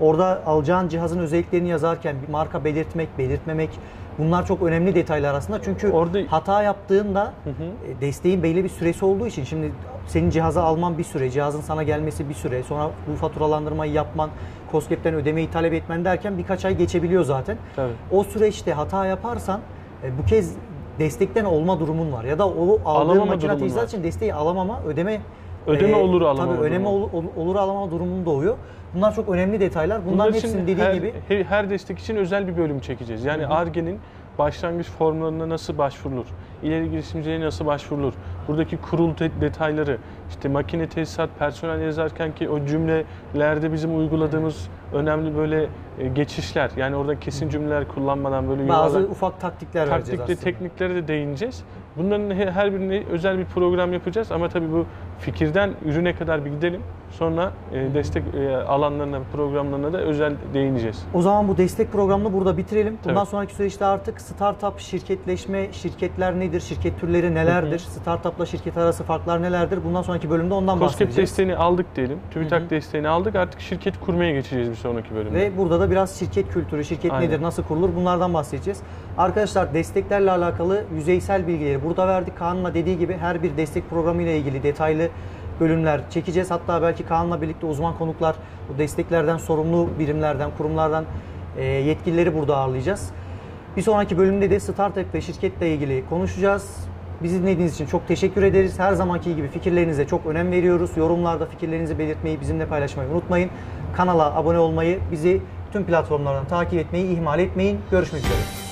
Orada 0.00 0.42
alacağın 0.46 0.88
cihazın 0.88 1.18
özelliklerini 1.18 1.68
yazarken 1.68 2.16
bir 2.26 2.32
marka 2.32 2.64
belirtmek, 2.64 3.18
belirtmemek 3.18 3.70
bunlar 4.18 4.46
çok 4.46 4.62
önemli 4.62 4.94
detaylar 4.94 5.34
aslında. 5.34 5.62
Çünkü 5.62 5.90
Orada- 5.90 6.18
hata 6.28 6.62
yaptığında 6.62 7.32
Hı 7.44 7.50
hı. 7.50 7.90
e, 7.92 8.00
desteğin 8.00 8.42
belli 8.42 8.64
bir 8.64 8.68
süresi 8.68 9.04
olduğu 9.04 9.26
için 9.26 9.44
şimdi 9.44 9.72
senin 10.06 10.30
cihazı 10.30 10.62
alman 10.62 10.98
bir 10.98 11.04
süre, 11.04 11.30
cihazın 11.30 11.60
sana 11.60 11.82
gelmesi 11.82 12.28
bir 12.28 12.34
süre, 12.34 12.62
sonra 12.62 12.90
bu 13.12 13.16
faturalandırmayı 13.16 13.92
yapman, 13.92 14.30
COSGAP'ten 14.72 15.14
ödemeyi 15.14 15.50
talep 15.50 15.72
etmen 15.72 16.04
derken 16.04 16.38
birkaç 16.38 16.64
ay 16.64 16.76
geçebiliyor 16.76 17.24
zaten. 17.24 17.56
Tabii. 17.76 17.92
O 18.12 18.24
süreçte 18.24 18.72
hata 18.72 19.06
yaparsan 19.06 19.60
e, 20.04 20.18
bu 20.18 20.24
kez 20.24 20.54
destekten 20.98 21.44
olma 21.44 21.80
durumun 21.80 22.12
var 22.12 22.24
ya 22.24 22.38
da 22.38 22.48
o 22.48 22.80
aldığın 22.84 23.10
Alamama 23.10 23.34
için 23.84 24.02
desteği 24.02 24.34
alamama, 24.34 24.80
ödeme 24.86 25.20
Ödeme 25.66 25.96
olur, 25.96 26.22
alamama 26.22 26.56
Tabii 26.56 26.66
ödeme 26.66 26.84
durumu. 26.84 27.10
olur, 27.36 27.56
alamama 27.56 27.90
durumun 27.90 28.26
doğuyor. 28.26 28.56
Bunlar 28.94 29.14
çok 29.14 29.28
önemli 29.28 29.60
detaylar. 29.60 30.00
Bunların 30.06 30.14
Bunlar 30.18 30.32
hepsini 30.32 30.50
için 30.50 30.62
dediğin 30.62 30.78
her, 30.78 30.94
gibi 30.94 31.14
he- 31.28 31.44
her 31.44 31.70
destek 31.70 31.98
için 31.98 32.16
özel 32.16 32.48
bir 32.48 32.56
bölüm 32.56 32.80
çekeceğiz. 32.80 33.24
Yani 33.24 33.46
ARGE'nin 33.46 34.00
başlangıç 34.38 34.86
formlarına 34.86 35.48
nasıl 35.48 35.78
başvurulur? 35.78 36.26
İleri 36.62 36.90
girişimciliğe 36.90 37.40
nasıl 37.40 37.66
başvurulur? 37.66 38.12
Buradaki 38.48 38.76
kurul 38.76 39.10
detayları, 39.40 39.98
işte 40.30 40.48
makine 40.48 40.86
tesisat, 40.88 41.30
personel 41.38 41.80
yazarken 41.80 42.34
ki 42.34 42.48
o 42.48 42.64
cümlelerde 42.66 43.72
bizim 43.72 43.98
uyguladığımız 43.98 44.68
önemli 44.92 45.36
böyle 45.36 45.66
e, 45.98 46.08
geçişler. 46.08 46.70
Yani 46.76 46.96
orada 46.96 47.20
kesin 47.20 47.48
cümleler 47.48 47.88
kullanmadan 47.88 48.48
böyle 48.48 48.68
bazı 48.68 48.96
yuvarlak 48.96 49.10
ufak 49.12 49.40
taktikler 49.40 49.80
vereceğiz 49.90 50.18
taktikle 50.18 50.22
aslında. 50.24 50.40
tekniklere 50.44 50.94
de 50.94 51.08
değineceğiz. 51.08 51.64
Bunların 51.98 52.30
he- 52.36 52.50
her 52.50 52.72
birine 52.72 53.02
özel 53.10 53.38
bir 53.38 53.44
program 53.44 53.92
yapacağız 53.92 54.32
ama 54.32 54.48
tabii 54.48 54.72
bu 54.72 54.84
fikirden 55.18 55.70
ürüne 55.84 56.14
kadar 56.16 56.44
bir 56.44 56.50
gidelim. 56.50 56.80
Sonra 57.10 57.52
e, 57.72 57.94
destek 57.94 58.22
e, 58.34 58.56
alanlarına, 58.56 59.20
programlarına 59.32 59.92
da 59.92 59.98
özel 59.98 60.32
değineceğiz. 60.54 61.04
O 61.14 61.22
zaman 61.22 61.48
bu 61.48 61.56
destek 61.56 61.92
programını 61.92 62.32
burada 62.32 62.56
bitirelim. 62.56 62.98
Bundan 63.04 63.16
Tabii. 63.16 63.26
sonraki 63.30 63.54
süreçte 63.54 63.84
artık 63.84 64.20
startup, 64.20 64.78
şirketleşme, 64.80 65.72
şirketler 65.72 66.40
nedir, 66.40 66.60
şirket 66.60 67.00
türleri 67.00 67.34
nelerdir, 67.34 67.78
startupla 67.78 68.46
şirket 68.46 68.76
arası 68.76 69.04
farklar 69.04 69.42
nelerdir? 69.42 69.78
Bundan 69.84 70.02
sonraki 70.02 70.30
bölümde 70.30 70.54
ondan 70.54 70.72
COSGAP 70.78 70.88
bahsedeceğiz. 70.88 71.16
desteğini 71.30 71.56
aldık 71.56 71.86
diyelim. 71.96 72.18
TÜBİTAK 72.30 72.70
desteğini 72.70 73.08
aldık. 73.08 73.34
Artık 73.36 73.60
şirket 73.60 74.00
kurmaya 74.00 74.32
geçeceğiz 74.32 74.70
bir 74.70 74.74
sonraki 74.76 75.14
bölümde. 75.14 75.34
Ve 75.38 75.58
burada 75.58 75.80
da 75.80 75.90
biraz 75.90 76.18
şirket 76.18 76.52
kültürü, 76.52 76.84
şirket 76.84 77.12
Aynen. 77.12 77.28
nedir, 77.28 77.42
nasıl 77.42 77.62
kurulur 77.62 77.90
bunlardan 77.96 78.34
bahsedeceğiz. 78.34 78.80
Arkadaşlar 79.18 79.74
desteklerle 79.74 80.30
alakalı 80.30 80.84
yüzeysel 80.94 81.46
bilgileri 81.46 81.84
burada 81.88 82.08
verdik. 82.08 82.38
Kaan'la 82.38 82.74
dediği 82.74 82.98
gibi 82.98 83.16
her 83.16 83.42
bir 83.42 83.56
destek 83.56 83.90
programı 83.90 84.22
ile 84.22 84.38
ilgili 84.38 84.62
detaylı 84.62 85.08
bölümler 85.60 86.00
çekeceğiz. 86.10 86.50
Hatta 86.50 86.82
belki 86.82 87.06
Kaan'la 87.06 87.42
birlikte 87.42 87.66
uzman 87.66 87.98
konuklar, 87.98 88.36
bu 88.68 88.78
desteklerden 88.78 89.36
sorumlu 89.36 89.88
birimlerden, 89.98 90.50
kurumlardan 90.58 91.04
e, 91.58 91.64
yetkilileri 91.64 92.34
burada 92.34 92.56
ağırlayacağız. 92.56 93.10
Bir 93.76 93.82
sonraki 93.82 94.18
bölümde 94.18 94.50
de 94.50 94.60
startup 94.60 95.14
ve 95.14 95.20
şirketle 95.20 95.74
ilgili 95.74 96.04
konuşacağız. 96.08 96.76
Bizi 97.22 97.42
dinlediğiniz 97.42 97.74
için 97.74 97.86
çok 97.86 98.08
teşekkür 98.08 98.42
ederiz. 98.42 98.78
Her 98.78 98.92
zamanki 98.92 99.36
gibi 99.36 99.48
fikirlerinize 99.48 100.06
çok 100.06 100.26
önem 100.26 100.50
veriyoruz. 100.50 100.96
Yorumlarda 100.96 101.46
fikirlerinizi 101.46 101.98
belirtmeyi, 101.98 102.40
bizimle 102.40 102.66
paylaşmayı 102.66 103.10
unutmayın. 103.10 103.50
Kanala 103.96 104.36
abone 104.36 104.58
olmayı, 104.58 104.98
bizi 105.12 105.42
tüm 105.72 105.84
platformlardan 105.84 106.44
takip 106.44 106.78
etmeyi 106.80 107.06
ihmal 107.06 107.38
etmeyin. 107.38 107.80
Görüşmek 107.90 108.22
üzere. 108.22 108.67